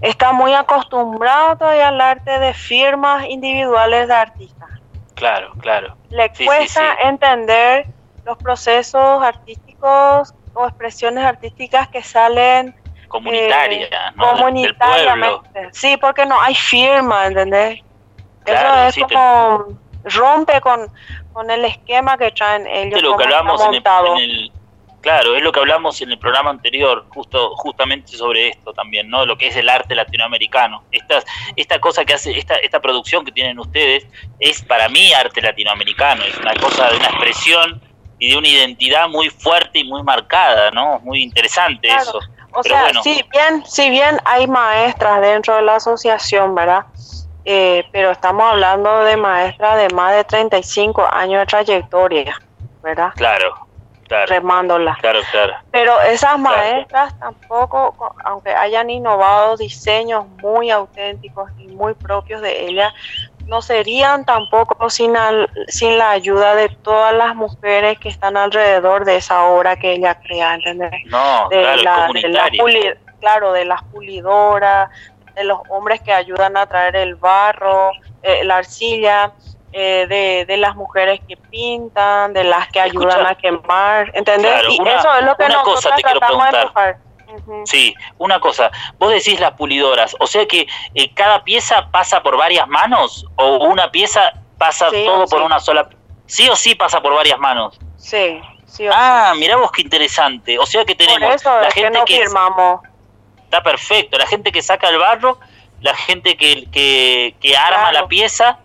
[0.00, 4.68] está muy acostumbrado todavía al arte de firmas individuales de artistas.
[5.14, 5.96] claro, claro.
[6.10, 7.06] Le Sí, cuesta sí.
[7.06, 7.86] entender
[8.24, 12.74] los procesos artísticos o expresiones artísticas que salen
[13.08, 14.36] Comunitaria, eh, pueblo.
[14.36, 15.68] comunitariamente.
[15.72, 17.78] Sí, porque no hay firma, ¿entendés?
[18.44, 20.90] Claro, Eso es te- como rompe con,
[21.38, 24.52] con el esquema que traen ellos lo que hablamos en el, en el-
[25.00, 29.24] Claro, es lo que hablamos en el programa anterior, justo justamente sobre esto también, ¿no?
[29.24, 30.82] Lo que es el arte latinoamericano.
[30.90, 31.22] Esta,
[31.54, 34.04] esta cosa que hace, esta, esta producción que tienen ustedes
[34.40, 37.80] es para mí arte latinoamericano, es una cosa de una expresión
[38.18, 40.98] y de una identidad muy fuerte y muy marcada, ¿no?
[41.04, 42.18] Muy interesante eso.
[42.52, 46.86] O sea, si bien, si bien hay maestras dentro de la asociación, ¿verdad?
[47.50, 52.38] Eh, pero estamos hablando de maestras de más de 35 años de trayectoria,
[52.82, 53.08] ¿verdad?
[53.16, 53.66] Claro,
[54.06, 54.26] claro.
[54.26, 54.98] Remándola.
[55.00, 55.54] Claro, claro.
[55.70, 62.92] Pero esas maestras tampoco, aunque hayan innovado diseños muy auténticos y muy propios de ellas,
[63.46, 65.14] no serían tampoco sin,
[65.68, 70.20] sin la ayuda de todas las mujeres que están alrededor de esa obra que ella
[70.20, 70.90] crea, ¿entendés?
[71.06, 72.50] No, de claro, la,
[73.20, 74.90] claro, de las pulidoras,
[75.38, 79.32] de los hombres que ayudan a traer el barro, eh, la arcilla,
[79.72, 84.64] eh, de, de, las mujeres que pintan, de las que ayudan a quemar, ¿entendés?
[84.68, 86.98] y eso es lo que nosotros tratamos de empujar.
[87.64, 92.36] Sí, una cosa, vos decís las pulidoras, o sea que eh, cada pieza pasa por
[92.36, 95.88] varias manos o una pieza pasa todo por una sola,
[96.26, 97.78] sí o sí pasa por varias manos.
[97.96, 98.86] Sí, sí.
[98.90, 102.80] ah, mirá vos qué interesante, o sea que tenemos la gente que, firmamos.
[103.48, 105.38] Está perfecto, la gente que saca el barro,
[105.80, 108.58] la gente que, que, que arma la pieza,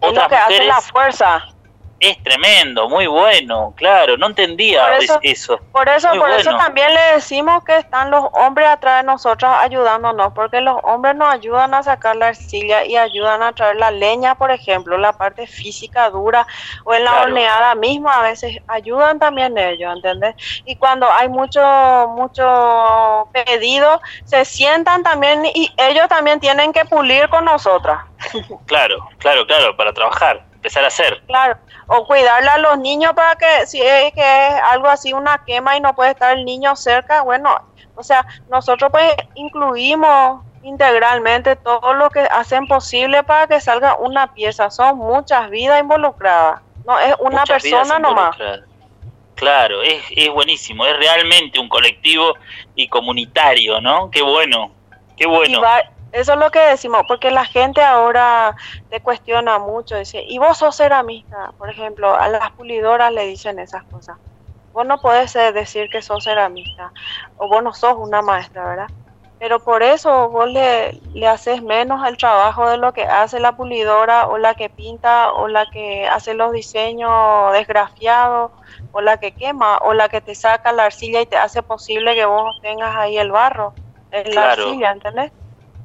[0.00, 0.66] otras que mujeres.
[0.66, 1.53] la fuerza
[2.00, 5.58] es tremendo, muy bueno, claro, no entendía por eso.
[5.72, 10.32] Por eso, por eso también le decimos que están los hombres atrás de nosotros ayudándonos,
[10.34, 14.34] porque los hombres nos ayudan a sacar la arcilla y ayudan a traer la leña,
[14.34, 16.46] por ejemplo, la parte física dura,
[16.84, 20.34] o en la horneada misma, a veces ayudan también ellos, ¿entendés?
[20.64, 21.62] Y cuando hay mucho,
[22.16, 28.00] mucho pedido, se sientan también y ellos también tienen que pulir con nosotras.
[28.66, 31.22] Claro, claro, claro, para trabajar empezar a hacer.
[31.26, 35.44] Claro, o cuidarle a los niños para que si es que es algo así, una
[35.44, 37.54] quema y no puede estar el niño cerca, bueno,
[37.94, 44.32] o sea, nosotros pues incluimos integralmente todo lo que hacen posible para que salga una
[44.32, 44.70] pieza.
[44.70, 48.34] Son muchas vidas involucradas, no es una persona nomás.
[49.34, 52.34] Claro, es, es buenísimo, es realmente un colectivo
[52.74, 54.10] y comunitario, ¿no?
[54.10, 54.70] Qué bueno,
[55.16, 55.60] qué bueno.
[56.14, 58.54] Eso es lo que decimos, porque la gente ahora
[58.88, 63.58] te cuestiona mucho, dice, y vos sos ceramista, por ejemplo, a las pulidoras le dicen
[63.58, 64.16] esas cosas.
[64.72, 66.92] Vos no podés decir que sos ceramista,
[67.34, 68.86] o vos no sos una maestra, ¿verdad?
[69.38, 73.56] Pero por eso vos le, le haces menos el trabajo de lo que hace la
[73.56, 78.52] pulidora, o la que pinta, o la que hace los diseños desgrafiados,
[78.92, 82.14] o la que quema, o la que te saca la arcilla y te hace posible
[82.14, 83.74] que vos tengas ahí el barro
[84.12, 85.32] en la arcilla, ¿entendés?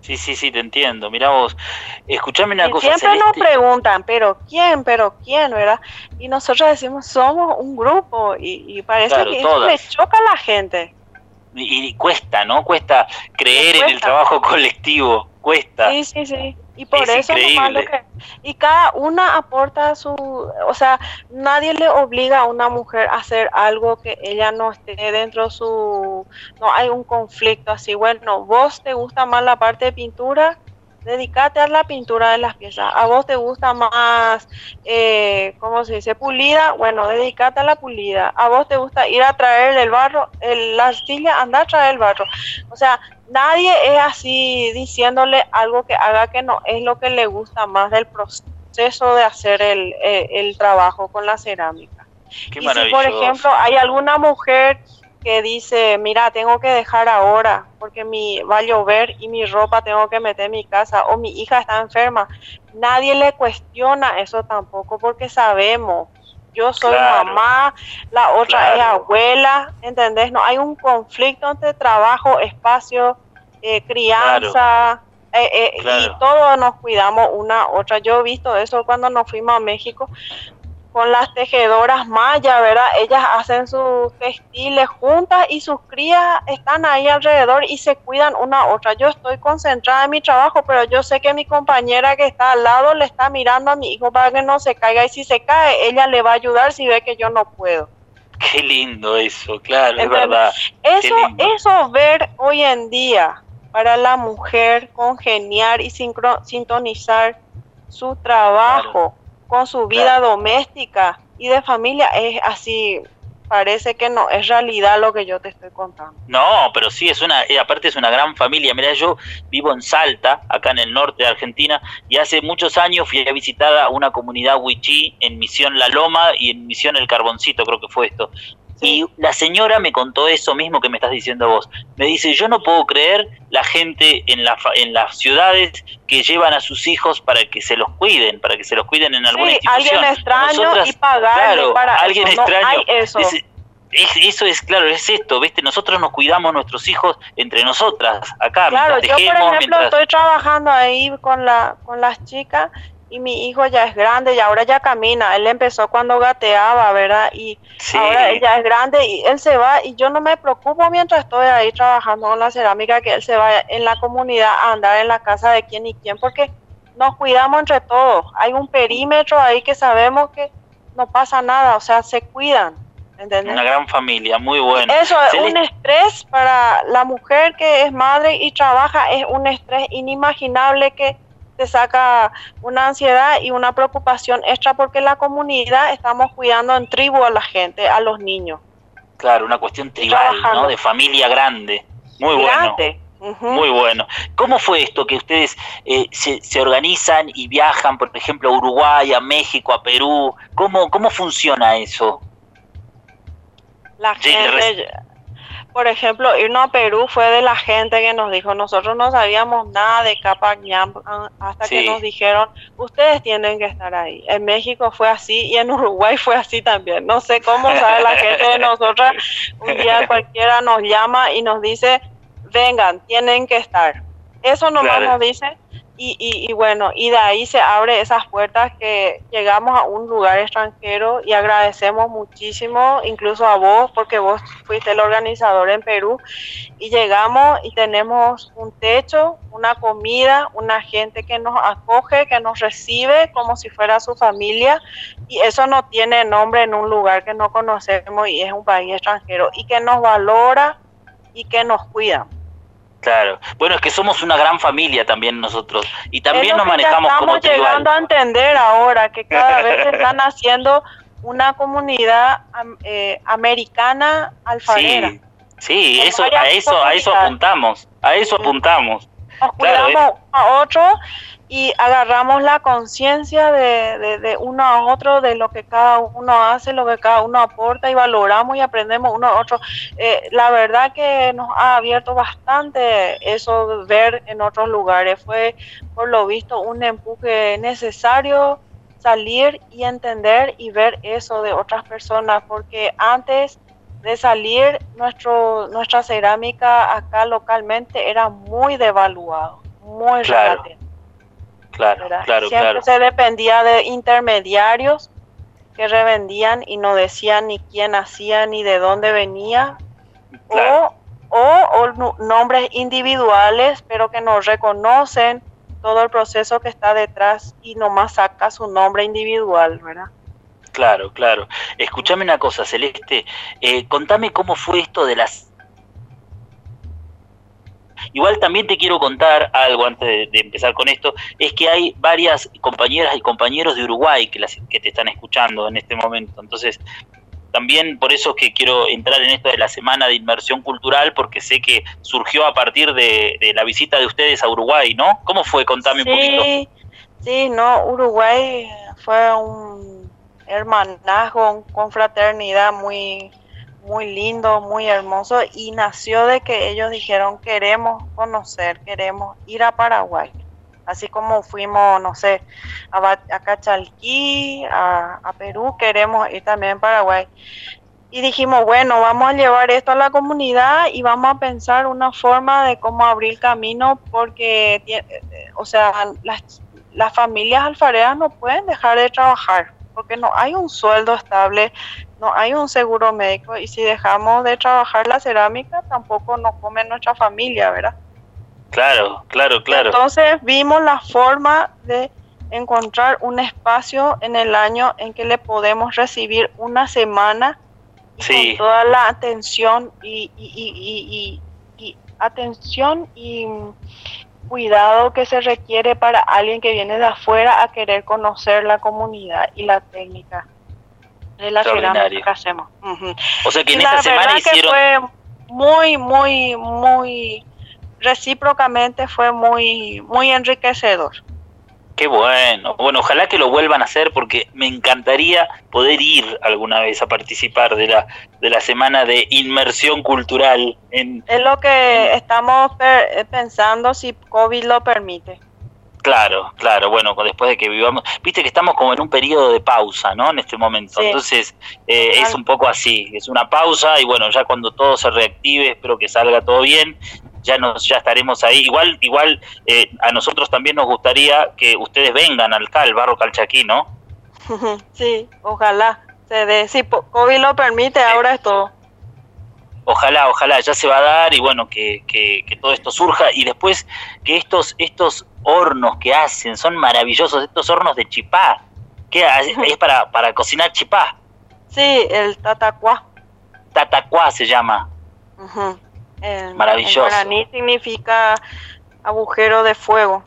[0.01, 1.11] Sí, sí, sí, te entiendo.
[1.11, 1.55] Mira vos,
[2.07, 2.97] escuchame una cosa.
[2.97, 4.83] Siempre nos preguntan, pero ¿quién?
[4.83, 5.51] ¿Pero quién?
[5.51, 5.79] ¿Verdad?
[6.19, 10.93] Y nosotros decimos, somos un grupo y, parece que eso le choca a la gente.
[11.55, 12.63] Y, cuesta, ¿no?
[12.63, 15.89] Cuesta creer en el trabajo colectivo, cuesta.
[15.91, 16.57] Sí, sí, sí.
[16.75, 18.03] Y por eso lo que
[18.41, 23.49] y cada una aporta su, o sea, nadie le obliga a una mujer a hacer
[23.51, 26.25] algo que ella no esté dentro de su,
[26.59, 30.57] no hay un conflicto así, bueno, vos te gusta más la parte de pintura,
[31.03, 32.91] dedícate a la pintura de las piezas.
[32.93, 34.47] A vos te gusta más,
[34.85, 36.15] eh, ¿cómo se dice?
[36.15, 38.33] Pulida, bueno, dedícate a la pulida.
[38.35, 41.93] A vos te gusta ir a traer el barro, el, la arcilla, anda a traer
[41.93, 42.25] el barro.
[42.69, 47.25] O sea, nadie es así diciéndole algo que haga que no es lo que le
[47.25, 52.07] gusta más del proceso de hacer el, el, trabajo con la cerámica.
[52.51, 54.79] Qué y si, por ejemplo, hay alguna mujer
[55.29, 59.83] que dice, mira, tengo que dejar ahora porque mi, va a llover y mi ropa
[59.83, 62.27] tengo que meter en mi casa o mi hija está enferma.
[62.73, 66.07] Nadie le cuestiona eso tampoco porque sabemos,
[66.55, 67.75] yo soy mamá,
[68.09, 70.31] la otra es abuela, ¿entendés?
[70.31, 73.15] No hay un conflicto entre trabajo, espacio,
[73.61, 75.03] eh, crianza.
[75.31, 77.99] Eh, eh, y todos nos cuidamos una otra.
[77.99, 80.09] Yo he visto eso cuando nos fuimos a México
[80.91, 82.87] con las tejedoras mayas, ¿verdad?
[82.99, 88.61] Ellas hacen sus textiles juntas y sus crías están ahí alrededor y se cuidan una
[88.61, 88.93] a otra.
[88.93, 92.63] Yo estoy concentrada en mi trabajo, pero yo sé que mi compañera que está al
[92.63, 95.41] lado le está mirando a mi hijo para que no se caiga y si se
[95.41, 97.87] cae, ella le va a ayudar si ve que yo no puedo.
[98.51, 100.51] Qué lindo eso, claro, es verdad.
[100.81, 107.37] Eso, eso ver hoy en día para la mujer congeniar y sintonizar
[107.89, 109.13] su trabajo
[109.49, 113.01] con su vida doméstica y de familia es así
[113.49, 116.13] parece que no es realidad lo que yo te estoy contando.
[116.27, 118.75] No, pero sí es una, eh, aparte es una gran familia.
[118.75, 119.17] Mira, yo
[119.49, 123.33] vivo en Salta, acá en el norte de Argentina, y hace muchos años fui a
[123.33, 127.81] visitar a una comunidad wichí en Misión La Loma y en Misión El Carboncito, creo
[127.81, 128.29] que fue esto.
[128.81, 131.69] Y la señora me contó eso mismo que me estás diciendo vos.
[131.97, 136.53] Me dice, yo no puedo creer la gente en, la, en las ciudades que llevan
[136.53, 139.51] a sus hijos para que se los cuiden, para que se los cuiden en alguna
[139.51, 142.41] sí, alguien extraño y pagarle para alguien eso.
[142.41, 142.83] extraño.
[142.87, 143.19] eso.
[143.91, 145.61] eso es claro, es esto, ¿viste?
[145.61, 148.69] Nosotros nos cuidamos nuestros hijos entre nosotras, acá.
[148.69, 152.71] Claro, yo por ejemplo estoy trabajando ahí con, la, con las chicas
[153.09, 155.35] y mi hijo ya es grande y ahora ya camina.
[155.35, 157.31] Él empezó cuando gateaba, ¿verdad?
[157.33, 157.57] Y
[157.93, 161.45] ahora ella es grande y él se va y yo no me preocupo mientras estoy
[161.47, 165.07] ahí trabajando con la cerámica que él se vaya en la comunidad a andar en
[165.07, 166.51] la casa de quién y quién porque
[166.97, 168.25] nos cuidamos entre todos.
[168.35, 170.51] Hay un perímetro ahí que sabemos que
[170.95, 172.75] no pasa nada, o sea, se cuidan.
[173.17, 173.53] ¿entendés?
[173.53, 174.93] Una gran familia, muy bueno.
[174.93, 179.87] Eso es un estrés para la mujer que es madre y trabaja, es un estrés
[179.89, 181.17] inimaginable que
[181.59, 182.31] te saca
[182.61, 187.41] una ansiedad y una preocupación extra porque la comunidad estamos cuidando en tribu a la
[187.41, 188.61] gente, a los niños.
[189.17, 190.69] Claro, una cuestión tribal, ¿no?
[190.69, 191.85] De familia grande.
[192.17, 192.77] Muy bueno.
[193.41, 194.07] Muy bueno.
[194.35, 199.11] ¿Cómo fue esto que ustedes eh, se, se, organizan y viajan, por ejemplo, a Uruguay,
[199.11, 200.33] a México, a Perú?
[200.55, 202.21] ¿Cómo, cómo funciona eso?
[203.97, 204.89] La gente,
[205.73, 209.67] por ejemplo, irnos a Perú fue de la gente que nos dijo, nosotros no sabíamos
[209.69, 210.59] nada de Capac
[211.39, 214.23] hasta que nos dijeron, ustedes tienen que estar ahí.
[214.27, 217.05] En México fue así y en Uruguay fue así también.
[217.05, 219.13] No sé cómo sabe la gente de nosotras.
[219.59, 222.01] Un día cualquiera nos llama y nos dice,
[222.51, 224.03] vengan, tienen que estar.
[224.41, 225.57] Eso nomás nos dice
[226.01, 230.39] y, y, bueno, y de ahí se abre esas puertas que llegamos a un lugar
[230.39, 236.17] extranjero y agradecemos muchísimo, incluso a vos, porque vos fuiste el organizador en Perú,
[236.77, 242.59] y llegamos y tenemos un techo, una comida, una gente que nos acoge, que nos
[242.59, 244.81] recibe como si fuera su familia,
[245.27, 248.93] y eso no tiene nombre en un lugar que no conocemos y es un país
[248.93, 250.79] extranjero, y que nos valora
[251.33, 252.25] y que nos cuida.
[253.01, 253.39] Claro.
[253.57, 257.57] Bueno, es que somos una gran familia también nosotros y también nos manejamos como Estamos
[257.57, 260.83] llegando a entender ahora que cada vez están haciendo
[261.21, 262.41] una comunidad
[262.83, 265.09] eh, americana alfarera.
[265.09, 265.21] Sí,
[265.59, 269.07] sí eso, a eso, a eso apuntamos, a eso apuntamos.
[269.39, 270.81] Nos cuidamos a otro
[271.51, 276.73] y agarramos la conciencia de, de, uno a otro, de lo que cada uno hace,
[276.73, 279.59] lo que cada uno aporta y valoramos y aprendemos uno a otro.
[279.97, 285.23] Eh, la verdad que nos ha abierto bastante eso ver en otros lugares.
[285.23, 285.55] Fue,
[285.95, 288.59] por lo visto, un empuje necesario
[288.99, 293.57] salir y entender y ver eso de otras personas, porque antes
[294.03, 300.63] de salir, nuestro, nuestra cerámica acá localmente era muy devaluado, muy claro.
[301.79, 305.09] Claro, claro, Siempre se dependía de intermediarios
[305.77, 309.77] que revendían y no decían ni quién hacía ni de dónde venía.
[310.49, 310.93] O,
[311.29, 315.41] o, nombres individuales, pero que no reconocen
[315.81, 320.07] todo el proceso que está detrás y nomás saca su nombre individual, ¿verdad?
[320.73, 321.47] Claro, claro.
[321.77, 323.25] Escúchame una cosa, Celeste.
[323.61, 325.48] Eh, contame cómo fue esto de las
[328.13, 332.49] Igual también te quiero contar algo antes de, empezar con esto, es que hay varias
[332.61, 336.41] compañeras y compañeros de Uruguay que, las, que te están escuchando en este momento.
[336.41, 336.79] Entonces,
[337.51, 341.41] también por eso que quiero entrar en esto de la Semana de Inmersión Cultural, porque
[341.41, 345.19] sé que surgió a partir de, la visita de ustedes a Uruguay, ¿no?
[345.23, 345.65] ¿Cómo fue?
[345.65, 346.71] Contame un poquito.
[347.21, 348.69] Sí, no, Uruguay
[349.03, 350.09] fue un
[350.47, 353.31] hermanazgo, con fraternidad muy
[353.83, 359.71] muy lindo, muy hermoso y nació de que ellos dijeron queremos conocer, queremos ir a
[359.71, 360.31] Paraguay.
[360.85, 362.41] Así como fuimos, no sé,
[362.91, 367.27] a, a Cachalquí, a, Perú, queremos ir también a Paraguay.
[368.09, 372.11] Y dijimos, bueno, vamos a llevar esto a la comunidad y vamos a pensar una
[372.11, 374.83] forma de cómo abrir camino porque,
[375.55, 376.61] o sea, las,
[376.91, 381.73] las familias alfareras no pueden dejar de trabajar porque no hay un sueldo estable,
[382.19, 386.83] no hay un seguro médico y si dejamos de trabajar la cerámica tampoco nos come
[386.85, 387.95] nuestra familia, ¿verdad?
[388.71, 389.89] Claro, claro, claro.
[389.89, 392.11] Entonces vimos la forma de
[392.51, 397.59] encontrar un espacio en el año en que le podemos recibir una semana
[398.17, 401.41] con toda la atención y, y,
[401.77, 403.47] y atención y
[404.49, 409.51] cuidado que se requiere para alguien que viene de afuera a querer conocer la comunidad
[409.55, 410.45] y la técnica
[411.39, 412.67] de la cerámica que hacemos.
[413.45, 414.71] O sea que en esta semana hicieron...
[414.71, 414.99] fue
[415.49, 417.45] muy, muy, muy
[417.99, 421.11] recíprocamente fue muy, muy enriquecedor.
[421.95, 422.75] Qué bueno.
[422.75, 427.07] Bueno, ojalá que lo vuelvan a hacer porque me encantaría poder ir alguna vez a
[427.07, 428.07] participar de la
[428.39, 430.77] de la semana de inmersión cultural.
[430.91, 432.71] En, es lo que estamos
[433.29, 435.41] pensando si COVID lo permite.
[436.01, 439.59] Claro, claro, bueno, después de que vivamos, viste que estamos como en un periodo de
[439.59, 440.29] pausa, ¿no?
[440.29, 441.53] En este momento, entonces
[441.87, 445.71] eh, es un poco así, es una pausa y bueno, ya cuando todo se reactive,
[445.71, 446.97] espero que salga todo bien,
[447.41, 448.59] ya nos ya estaremos ahí.
[448.59, 453.65] Igual, igual eh, a nosotros también nos gustaría que ustedes vengan al CAL, Barro Calchaquí,
[453.65, 453.87] ¿no?
[454.93, 458.78] sí, ojalá se dé, si COVID lo permite, ahora es todo
[459.89, 463.43] ojalá, ojalá, ya se va a dar y bueno, que, que, todo esto surja y
[463.43, 463.87] después
[464.23, 468.61] que estos, estos hornos que hacen son maravillosos, estos hornos de chipá,
[469.09, 469.25] que
[469.65, 471.15] es para, para cocinar chipá.
[471.69, 473.03] Sí, el tatacuá.
[473.73, 474.89] Tatacuá se llama.
[476.55, 477.07] Maravilloso.
[477.07, 478.35] El significa
[479.03, 480.23] agujero de fuego.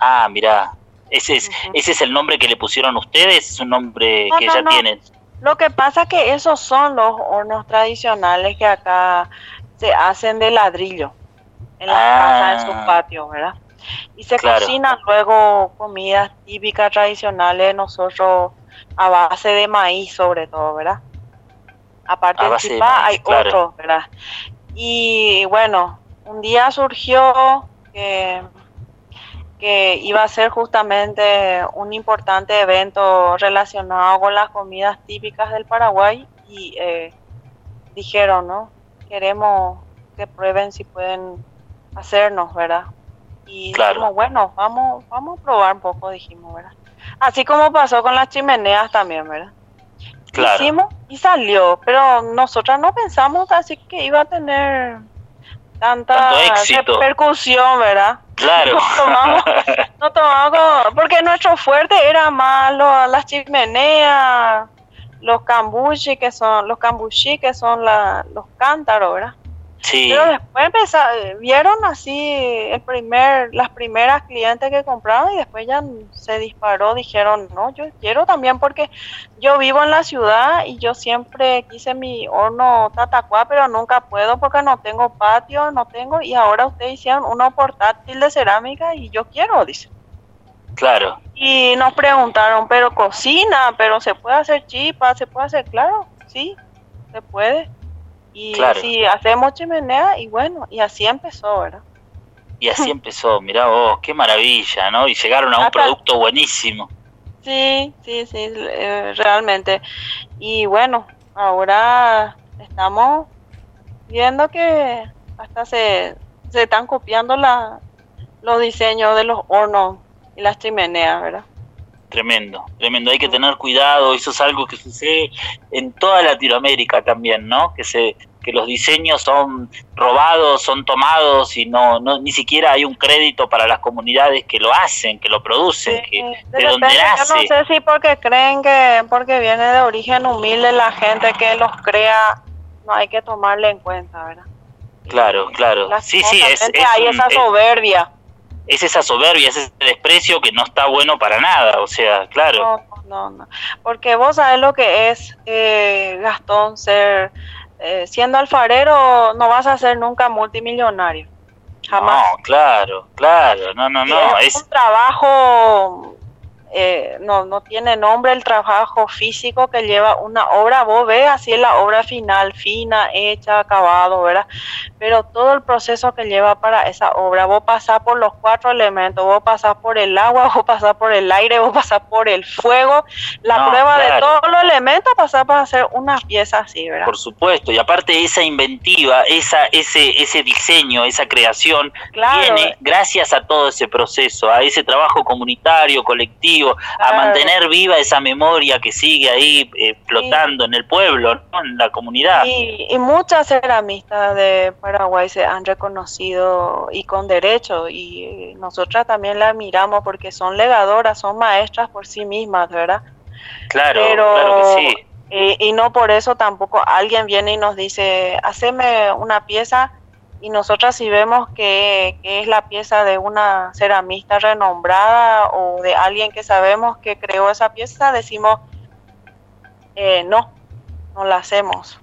[0.00, 0.72] Ah, mira,
[1.10, 4.64] ese es, ese es el nombre que le pusieron ustedes, es un nombre que ya
[4.64, 5.00] tienen.
[5.40, 9.28] Lo que pasa es que esos son los hornos tradicionales que acá
[9.76, 11.12] se hacen de ladrillo
[11.78, 12.86] en las casas, en sus ah.
[12.86, 13.54] patios, ¿verdad?
[14.16, 18.52] Y se cocinan luego comidas típicas tradicionales de nosotros
[18.96, 21.00] a base de maíz sobre todo, ¿verdad?
[22.06, 24.02] Aparte del chipá hay otros, ¿verdad?
[24.74, 28.42] Y bueno, un día surgió que
[29.64, 36.28] que iba a ser justamente un importante evento relacionado con las comidas típicas del Paraguay
[36.46, 37.14] y eh,
[37.94, 38.70] dijeron, ¿no?
[39.08, 39.78] Queremos
[40.18, 41.42] que prueben si pueden
[41.96, 42.84] hacernos, ¿verdad?
[43.46, 46.72] Y dijimos, bueno, vamos, vamos a probar un poco, dijimos, ¿verdad?
[47.18, 49.50] Así como pasó con las chimeneas también, ¿verdad?
[50.30, 50.62] Claro.
[50.62, 54.98] Hicimos y salió, pero nosotras no pensamos así que iba a tener
[55.78, 56.32] tanta
[56.68, 58.18] repercusión, ¿verdad?
[58.34, 58.78] Claro.
[60.00, 62.72] No tomamos, porque nuestro fuerte era más
[63.08, 64.68] las chimeneas,
[65.20, 69.34] los cambuchi, que son los cambuchi, que son la, los cántaros, ¿verdad?
[69.90, 72.32] Pero después empezaron, vieron así
[72.70, 75.82] el primer, las primeras clientes que compraron y después ya
[76.12, 78.90] se disparó, dijeron, no, yo quiero también porque
[79.38, 84.38] yo vivo en la ciudad y yo siempre quise mi horno tatacuá, pero nunca puedo
[84.38, 89.10] porque no tengo patio, no tengo, y ahora ustedes hicieron uno portátil de cerámica y
[89.10, 89.90] yo quiero, dice.
[90.74, 91.20] Claro.
[91.34, 96.56] Y nos preguntaron, pero cocina, pero se puede hacer chipa, se puede hacer, claro, sí,
[97.12, 97.68] se puede.
[98.34, 101.82] Y si hacemos chimenea, y bueno, y así empezó, ¿verdad?
[102.58, 105.06] Y así empezó, mirá vos, qué maravilla, ¿no?
[105.06, 106.88] Y llegaron a un producto buenísimo.
[107.42, 109.80] Sí, sí, sí, eh, realmente.
[110.40, 113.28] Y bueno, ahora estamos
[114.08, 115.04] viendo que
[115.38, 116.16] hasta se,
[116.50, 117.80] se están copiando la,
[118.42, 119.98] los diseños de los hornos
[120.36, 121.44] y las chimeneas, ¿verdad?
[122.14, 123.10] Tremendo, tremendo.
[123.10, 124.14] Hay que tener cuidado.
[124.14, 125.32] Eso es algo que sucede
[125.72, 127.74] en toda Latinoamérica también, ¿no?
[127.74, 132.84] Que se que los diseños son robados, son tomados y no, no ni siquiera hay
[132.84, 137.24] un crédito para las comunidades que lo hacen, que lo producen, que de, donde nace.
[137.26, 141.56] Yo no sé si porque creen que porque viene de origen humilde la gente que
[141.56, 142.42] los crea,
[142.86, 144.44] no hay que tomarle en cuenta, ¿verdad?
[145.08, 145.88] Claro, claro.
[146.00, 148.23] Sí, sí, es, hay esa soberbia es
[148.66, 152.82] esa soberbia, es ese desprecio que no está bueno para nada, o sea, claro.
[153.06, 153.48] No, no, no,
[153.82, 157.30] porque vos sabés lo que es, eh, Gastón, ser,
[157.78, 161.28] eh, siendo alfarero no vas a ser nunca multimillonario,
[161.88, 162.24] jamás.
[162.30, 164.38] No, claro, claro, no, no, no.
[164.38, 166.16] Es, un trabajo
[166.76, 171.52] eh, no, no tiene nombre el trabajo físico que lleva una obra, vos ves así
[171.52, 174.46] es la obra final, fina, hecha, acabado, ¿verdad?
[174.98, 179.24] Pero todo el proceso que lleva para esa obra, vos pasás por los cuatro elementos,
[179.24, 183.04] vos pasás por el agua, vos pasás por el aire, vos pasás por el fuego,
[183.42, 187.06] la prueba de todos los elementos pasás para hacer una pieza así, ¿verdad?
[187.06, 193.46] Por supuesto, y aparte esa inventiva, esa, ese, ese diseño, esa creación, viene gracias a
[193.46, 199.30] todo ese proceso, a ese trabajo comunitario, colectivo, a mantener viva esa memoria que sigue
[199.30, 202.44] ahí eh, flotando en el pueblo, en la comunidad.
[202.44, 209.38] Y, y muchas ceramistas de Paraguay se han reconocido y con derecho, y nosotras también
[209.38, 213.02] la admiramos porque son legadoras, son maestras por sí mismas, ¿verdad?
[213.68, 214.96] Claro, claro que sí.
[215.30, 219.92] Y, y no por eso tampoco alguien viene y nos dice, haceme una pieza
[220.44, 226.32] y nosotras si vemos que, es la pieza de una ceramista renombrada o de alguien
[226.32, 228.60] que sabemos que creó esa pieza, decimos,
[229.96, 230.52] eh, no,
[231.14, 231.98] no la hacemos.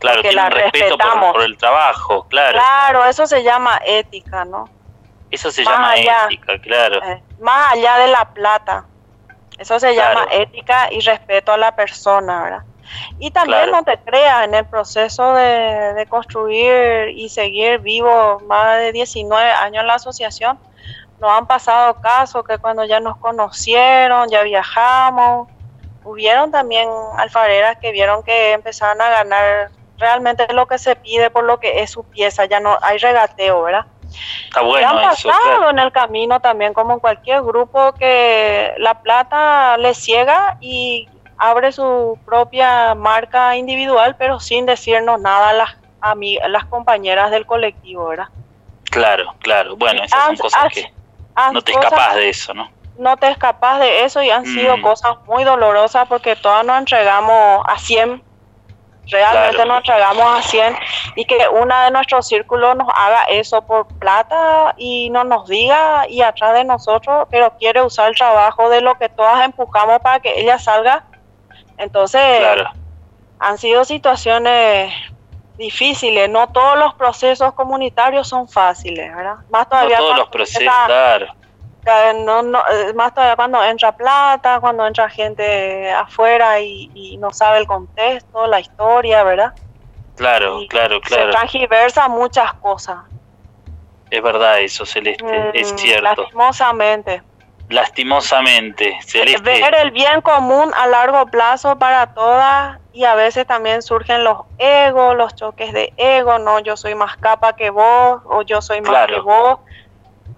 [0.00, 2.58] Claro, que la respetamos por, el trabajo, claro.
[2.58, 4.68] Claro, eso se llama ética, ¿no?
[5.30, 6.24] Eso se Más llama allá.
[6.24, 7.00] ética, claro.
[7.04, 8.86] Eh, más allá de la plata.
[9.56, 10.18] Eso se Claro.
[10.22, 12.62] llama ética y respeto a la persona, ¿verdad?
[13.18, 13.72] Y también Claro.
[13.72, 19.50] no te creas, en el proceso de, de construir y seguir vivo más de 19
[19.50, 20.58] años en la asociación,
[21.20, 25.48] nos han pasado casos que cuando ya nos conocieron, ya viajamos,
[26.04, 31.44] hubieron también alfareras que vieron que empezaron a ganar realmente lo que se pide por
[31.44, 33.86] lo que es su pieza, ya no hay regateo, ¿verdad?
[34.44, 35.70] Está Y bueno han eso, pasado claro.
[35.70, 41.08] en el camino también, como en cualquier grupo, que la plata le ciega y
[41.38, 45.70] abre su propia marca individual, pero sin decirnos nada a las,
[46.00, 46.14] a
[46.48, 48.28] las compañeras del colectivo, ¿verdad?
[48.90, 49.76] Claro, claro.
[49.76, 50.92] Bueno, esas son cosas que
[51.52, 52.70] no te escapas de eso, ¿no?
[52.96, 54.82] No te escapas de eso y han sido Mm.
[54.82, 58.24] cosas muy dolorosas porque todas nos entregamos a 100.
[59.10, 59.68] Realmente Claro.
[59.68, 60.76] nos entregamos a 100
[61.14, 66.06] y que una de nuestros círculos nos haga eso por plata y no nos diga
[66.08, 70.20] y atrás de nosotros, pero quiere usar el trabajo de lo que todas empujamos para
[70.20, 71.07] que ella salga.
[71.78, 72.68] Entonces, Claro.
[73.38, 74.92] han sido situaciones
[75.56, 76.28] difíciles.
[76.28, 79.36] No todos los procesos comunitarios son fáciles, ¿verdad?
[79.48, 81.26] Más No todavía todos cuando los procesos, claro.
[82.24, 87.32] no, no, eh, más todavía cuando entra plata, cuando entra gente afuera y, y no
[87.32, 89.52] sabe el contexto, la historia, ¿verdad?
[90.16, 91.30] Claro, Y claro, Se claro.
[91.30, 92.98] transgiversa muchas cosas.
[94.10, 96.22] Es verdad eso, Celeste, es Mm, cierto.
[96.22, 97.22] Lastimosamente.
[97.68, 99.42] Lastimosamente, Celeste.
[99.42, 104.38] Ver el bien común a largo plazo para todas y a veces también surgen los
[104.56, 108.80] egos, los choques de ego, no, yo soy más capa que vos o yo soy
[108.80, 109.14] más Claro.
[109.16, 109.58] que vos.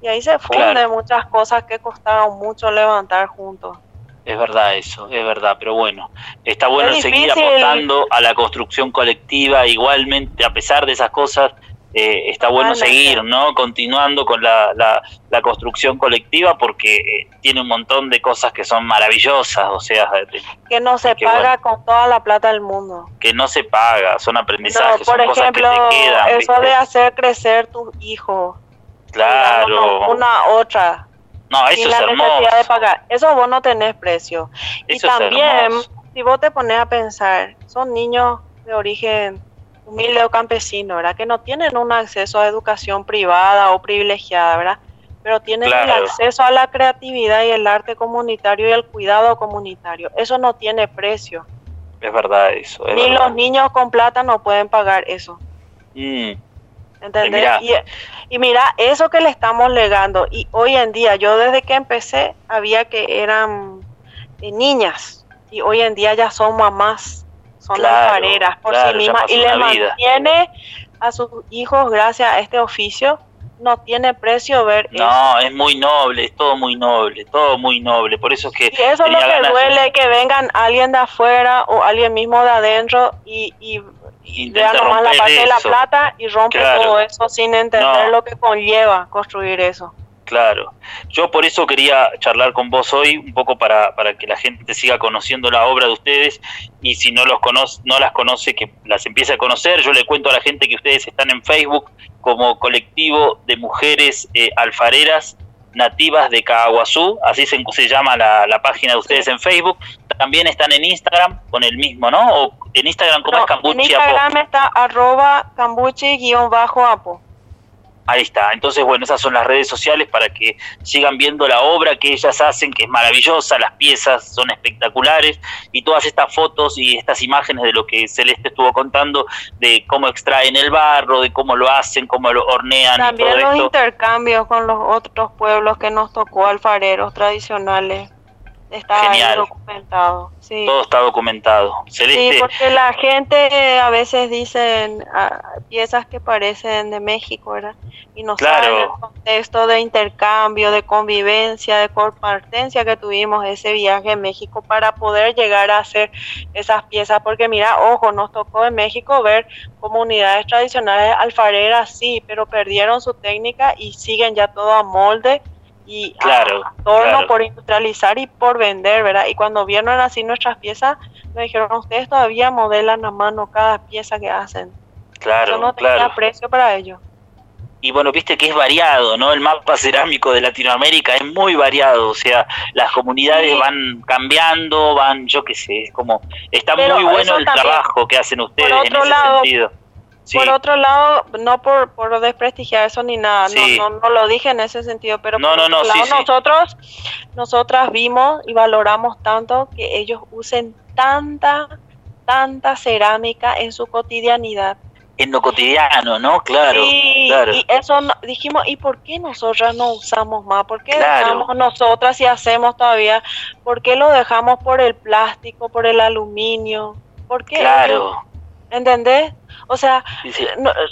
[0.02, 0.90] Y ahí se funden Claro.
[0.90, 3.78] muchas cosas que costaron mucho levantar juntos.
[4.24, 6.10] Es verdad eso, es verdad, pero bueno,
[6.44, 11.52] está bueno Es seguir apostando a la construcción colectiva, igualmente, a pesar de esas cosas,
[11.92, 13.52] eh, está bueno seguir, ¿no?
[13.54, 18.62] Continuando con la, la, la construcción colectiva porque eh, tiene un montón de cosas que
[18.64, 20.08] son maravillosas, o sea,
[20.68, 21.62] que no se paga bueno.
[21.62, 23.08] con toda la plata del mundo.
[23.18, 26.28] que no se paga, son No, aprendizajes, por son cosas que ejemplo, te quedan.
[26.28, 26.60] eso ¿viste?
[26.60, 28.56] de hacer crecer tus hijos.
[29.12, 31.08] Claro, Una otra.
[31.48, 32.28] no, eso sin es la hermoso.
[32.40, 33.04] necesidad de pagar.
[33.08, 34.50] Eso vos no tenés precio.
[34.86, 35.72] y Eso también,
[36.14, 39.42] si vos te pones a pensar, son niños de origen
[39.86, 41.16] humilde o campesino, ¿verdad?
[41.16, 44.78] Que no tienen un acceso a educación privada o privilegiada, ¿verdad?
[45.22, 50.10] Pero tienen el acceso a la creatividad y el arte comunitario y el cuidado comunitario.
[50.16, 51.44] Eso no tiene precio.
[52.00, 52.86] Es verdad eso.
[52.86, 53.26] es Ni verdad.
[53.26, 55.38] los niños con plata no pueden pagar eso.
[55.94, 56.32] Mm,
[57.02, 57.30] ¿Entendés?
[57.32, 57.58] mirá.
[57.60, 57.72] Y,
[58.34, 62.34] y mira, eso que le estamos legando, y hoy en día, yo desde que empecé,
[62.48, 63.80] había que eran
[64.40, 67.26] eh, niñas, y hoy en día ya son mamás,
[67.76, 70.50] son Claro, alfareras por claro, sí mismas, y le mantiene
[71.00, 73.18] a sus hijos gracias a este oficio,
[73.60, 75.04] no tiene precio ver eso.
[75.04, 78.16] No, es muy noble, es todo muy noble, todo muy noble.
[78.18, 81.64] Por eso es que Y eso es lo que duele, que vengan alguien de afuera
[81.68, 83.82] o alguien mismo de adentro y, y
[84.24, 85.68] Intenta vea nomás la parte de la eso.
[85.68, 86.82] plata y rompe Claro.
[86.82, 88.10] todo eso sin entender No.
[88.10, 89.92] lo que conlleva construir eso.
[90.30, 90.72] Claro.
[91.08, 94.74] Yo por eso quería charlar con vos hoy, un poco para, para que la gente
[94.74, 96.40] siga conociendo la obra de ustedes
[96.80, 99.80] y si no los conoce, no las conoce, que las empiece a conocer.
[99.80, 104.28] Yo le cuento a la gente que ustedes están en Facebook como colectivo de mujeres
[104.34, 105.36] eh, alfareras
[105.74, 109.78] nativas de Caguazú, así se, se llama la, la página de ustedes en Facebook.
[110.16, 112.20] También están en Instagram con el mismo, ¿no?
[112.34, 114.10] O en Instagram como No, es Cambuchi en Apo.
[114.10, 117.20] Instagram está arroba cambuchi-apo.
[118.10, 118.52] Ahí está.
[118.52, 122.40] Entonces, bueno, esas son las redes sociales para que sigan viendo la obra que ellas
[122.40, 125.38] hacen, que es maravillosa, las piezas son espectaculares
[125.70, 129.26] y todas estas fotos y estas imágenes de lo que Celeste estuvo contando,
[129.60, 133.40] de cómo extraen el barro, de cómo lo hacen, cómo lo hornean y También todo
[133.40, 133.64] los esto.
[133.66, 138.10] intercambios con los otros pueblos que nos tocó alfareros tradicionales.
[138.70, 139.36] Está Genial.
[139.38, 140.30] documentado.
[140.38, 140.64] Sí.
[140.64, 141.74] Todo está documentado.
[141.88, 147.74] Sí, porque la gente eh, a veces dicen ah, piezas que parecen de México, ¿verdad?
[148.14, 148.62] Y no Claro.
[148.64, 154.62] saben el contexto de intercambio, de convivencia, de compartencia que tuvimos ese viaje en México
[154.62, 156.12] para poder llegar a hacer
[156.54, 157.20] esas piezas.
[157.24, 159.48] Porque mira, ojo, nos tocó en México ver
[159.80, 165.42] comunidades tradicionales alfareras, sí, pero perdieron su técnica y siguen ya todo a molde
[165.92, 167.26] y Claro, a torno claro.
[167.26, 169.26] por industrializar y por vender, ¿verdad?
[169.28, 170.96] Y cuando vieron así nuestras piezas,
[171.34, 174.70] me dijeron, ustedes todavía modelan a mano cada pieza que hacen.
[175.18, 176.14] claro, Eso no tenía claro.
[176.14, 177.00] precio para ellos.
[177.82, 179.32] Y bueno, viste que es variado, ¿no?
[179.32, 183.58] El mapa cerámico de Latinoamérica es muy variado, o sea, las comunidades Sí.
[183.58, 186.20] van cambiando, van, yo qué sé, es como,
[186.52, 189.72] está Pero muy bueno el también, trabajo que hacen ustedes en ese lado, sentido.
[190.32, 194.60] Por otro lado, no por, por desprestigiar eso ni nada, no, no, lo dije en
[194.60, 196.76] ese sentido, pero por otro lado, nosotros,
[197.34, 201.68] nosotras vimos y valoramos tanto que ellos usen tanta,
[202.26, 204.76] tanta cerámica en su cotidianidad.
[205.16, 206.40] En lo cotidiano, ¿no?
[206.40, 206.82] Claro.
[207.26, 207.52] claro.
[207.52, 210.64] y eso dijimos, ¿y por qué nosotras no usamos más?
[210.64, 213.22] ¿Por qué dejamos nosotras y hacemos todavía?
[213.62, 216.96] ¿Por qué lo dejamos por el plástico, por el aluminio?
[217.28, 217.58] ¿Por qué?
[217.58, 218.29] Claro.
[218.70, 219.32] ¿Entendés?
[219.66, 220.04] O sea,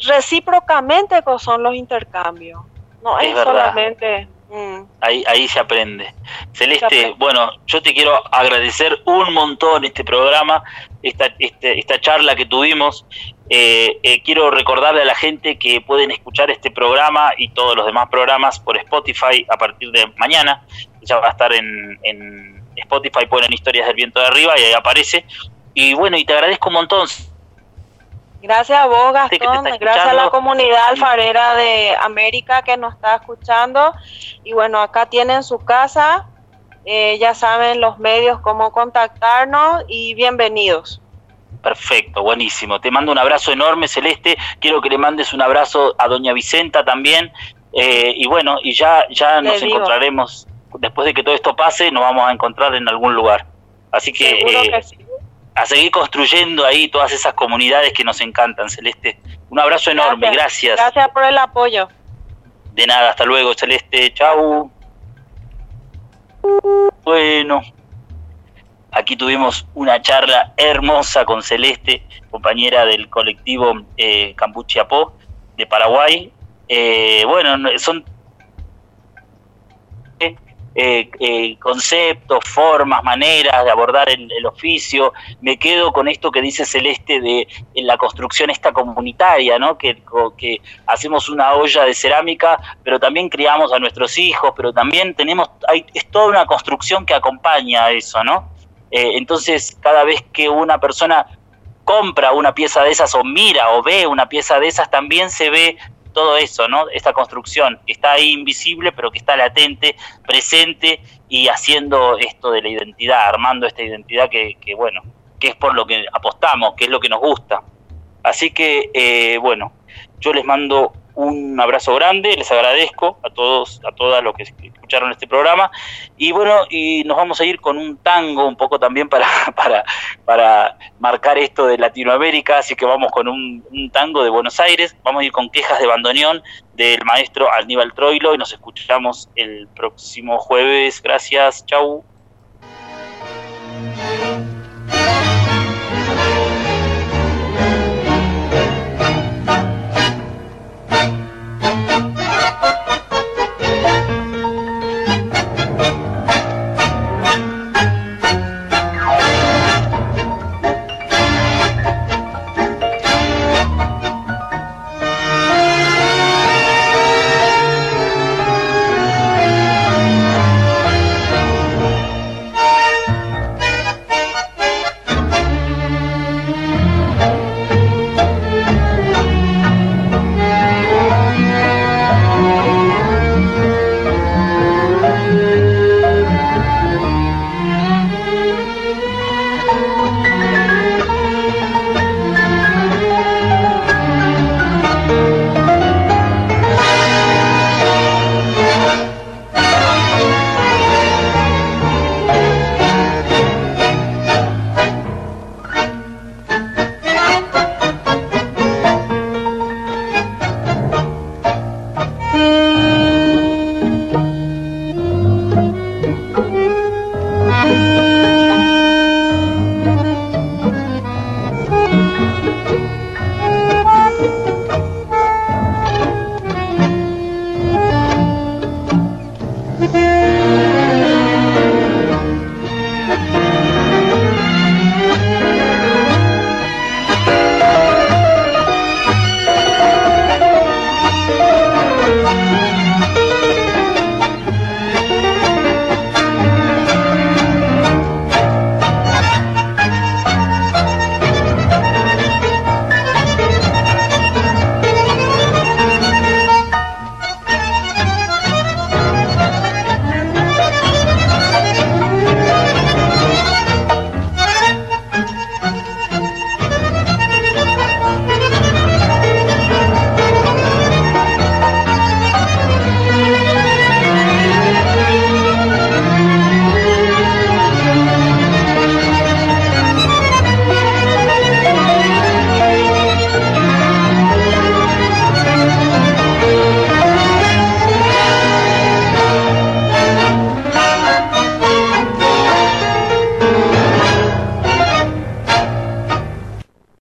[0.06, 2.62] recíprocamente son los intercambios.
[3.02, 4.28] No es, solamente...
[4.50, 4.84] Mm.
[5.02, 6.14] Ahí, ahí se aprende.
[6.52, 10.64] Celeste, bueno, yo te quiero agradecer un montón este programa,
[11.02, 13.04] esta, este, esta charla que tuvimos.
[13.50, 17.84] Eh, eh, quiero recordarle a la gente que pueden escuchar este programa y todos los
[17.84, 20.64] demás programas por Spotify a partir de mañana.
[21.02, 24.72] Ya va a estar en, en Spotify, ponen historias del viento de arriba y ahí
[24.72, 25.26] aparece.
[25.74, 27.08] Y bueno, y te agradezco un montón,
[28.40, 29.64] Gracias a vos, Gastón.
[29.80, 33.92] Gracias a la comunidad alfarera de América que nos está escuchando.
[34.44, 36.28] Y bueno, acá tienen su casa.
[36.84, 41.02] Eh, ya saben los medios cómo contactarnos y bienvenidos.
[41.62, 42.80] Perfecto, buenísimo.
[42.80, 44.38] Te mando un abrazo enorme, Celeste.
[44.60, 47.32] Quiero que le mandes un abrazo a Doña Vicenta también.
[47.72, 50.46] Eh, y bueno, y ya, ya nos encontraremos.
[50.78, 53.46] Después de que todo esto pase, nos vamos a encontrar en algún lugar.
[53.90, 54.80] Así que, eh,
[55.58, 59.18] a seguir construyendo ahí todas esas comunidades que nos encantan, Celeste.
[59.50, 60.76] Un abrazo enorme, gracias.
[60.76, 61.88] Gracias por el apoyo.
[62.74, 64.12] De nada, hasta luego, Celeste.
[64.14, 64.70] Chau.
[67.02, 67.60] Bueno,
[68.92, 75.14] aquí tuvimos una charla hermosa con Celeste, compañera del colectivo eh, Campuchiapó
[75.56, 76.32] de Paraguay.
[76.68, 78.04] Eh, bueno, son
[80.80, 85.12] eh, eh, conceptos, formas, maneras de abordar el, oficio.
[85.40, 87.48] Me quedo con esto que dice Celeste de
[87.82, 89.76] la construcción esta comunitaria, ¿no?
[89.76, 90.00] Que,
[90.86, 95.84] hacemos una olla de cerámica, pero también criamos a nuestros hijos, pero también tenemos, hay,
[95.94, 98.48] es toda una construcción que acompaña a eso, ¿no?
[98.92, 101.26] Eh, entonces, cada vez que una persona
[101.82, 105.50] compra una pieza de esas o mira o ve una pieza de esas, también se
[105.50, 105.76] ve
[106.12, 106.88] todo eso, ¿no?
[106.90, 109.96] Esta construcción que está ahí invisible, pero que está latente,
[110.26, 115.02] presente y haciendo esto de la identidad, armando esta identidad que, que bueno,
[115.38, 117.62] que es por lo que apostamos, que es lo que nos gusta.
[118.22, 119.72] Así que, eh, bueno,
[120.20, 125.10] yo les mando un abrazo grande, les agradezco a todos, a todas los que escucharon
[125.10, 125.68] este programa.
[126.16, 129.84] Y bueno, y nos vamos a ir con un tango un poco también para, para,
[130.24, 135.22] para marcar esto de Latinoamérica, así que vamos con un, tango de Buenos Aires, vamos
[135.22, 136.40] a ir con quejas de bandoneón
[136.74, 141.02] del maestro Aníbal Troilo y nos escuchamos el próximo jueves.
[141.02, 142.04] Gracias, chau.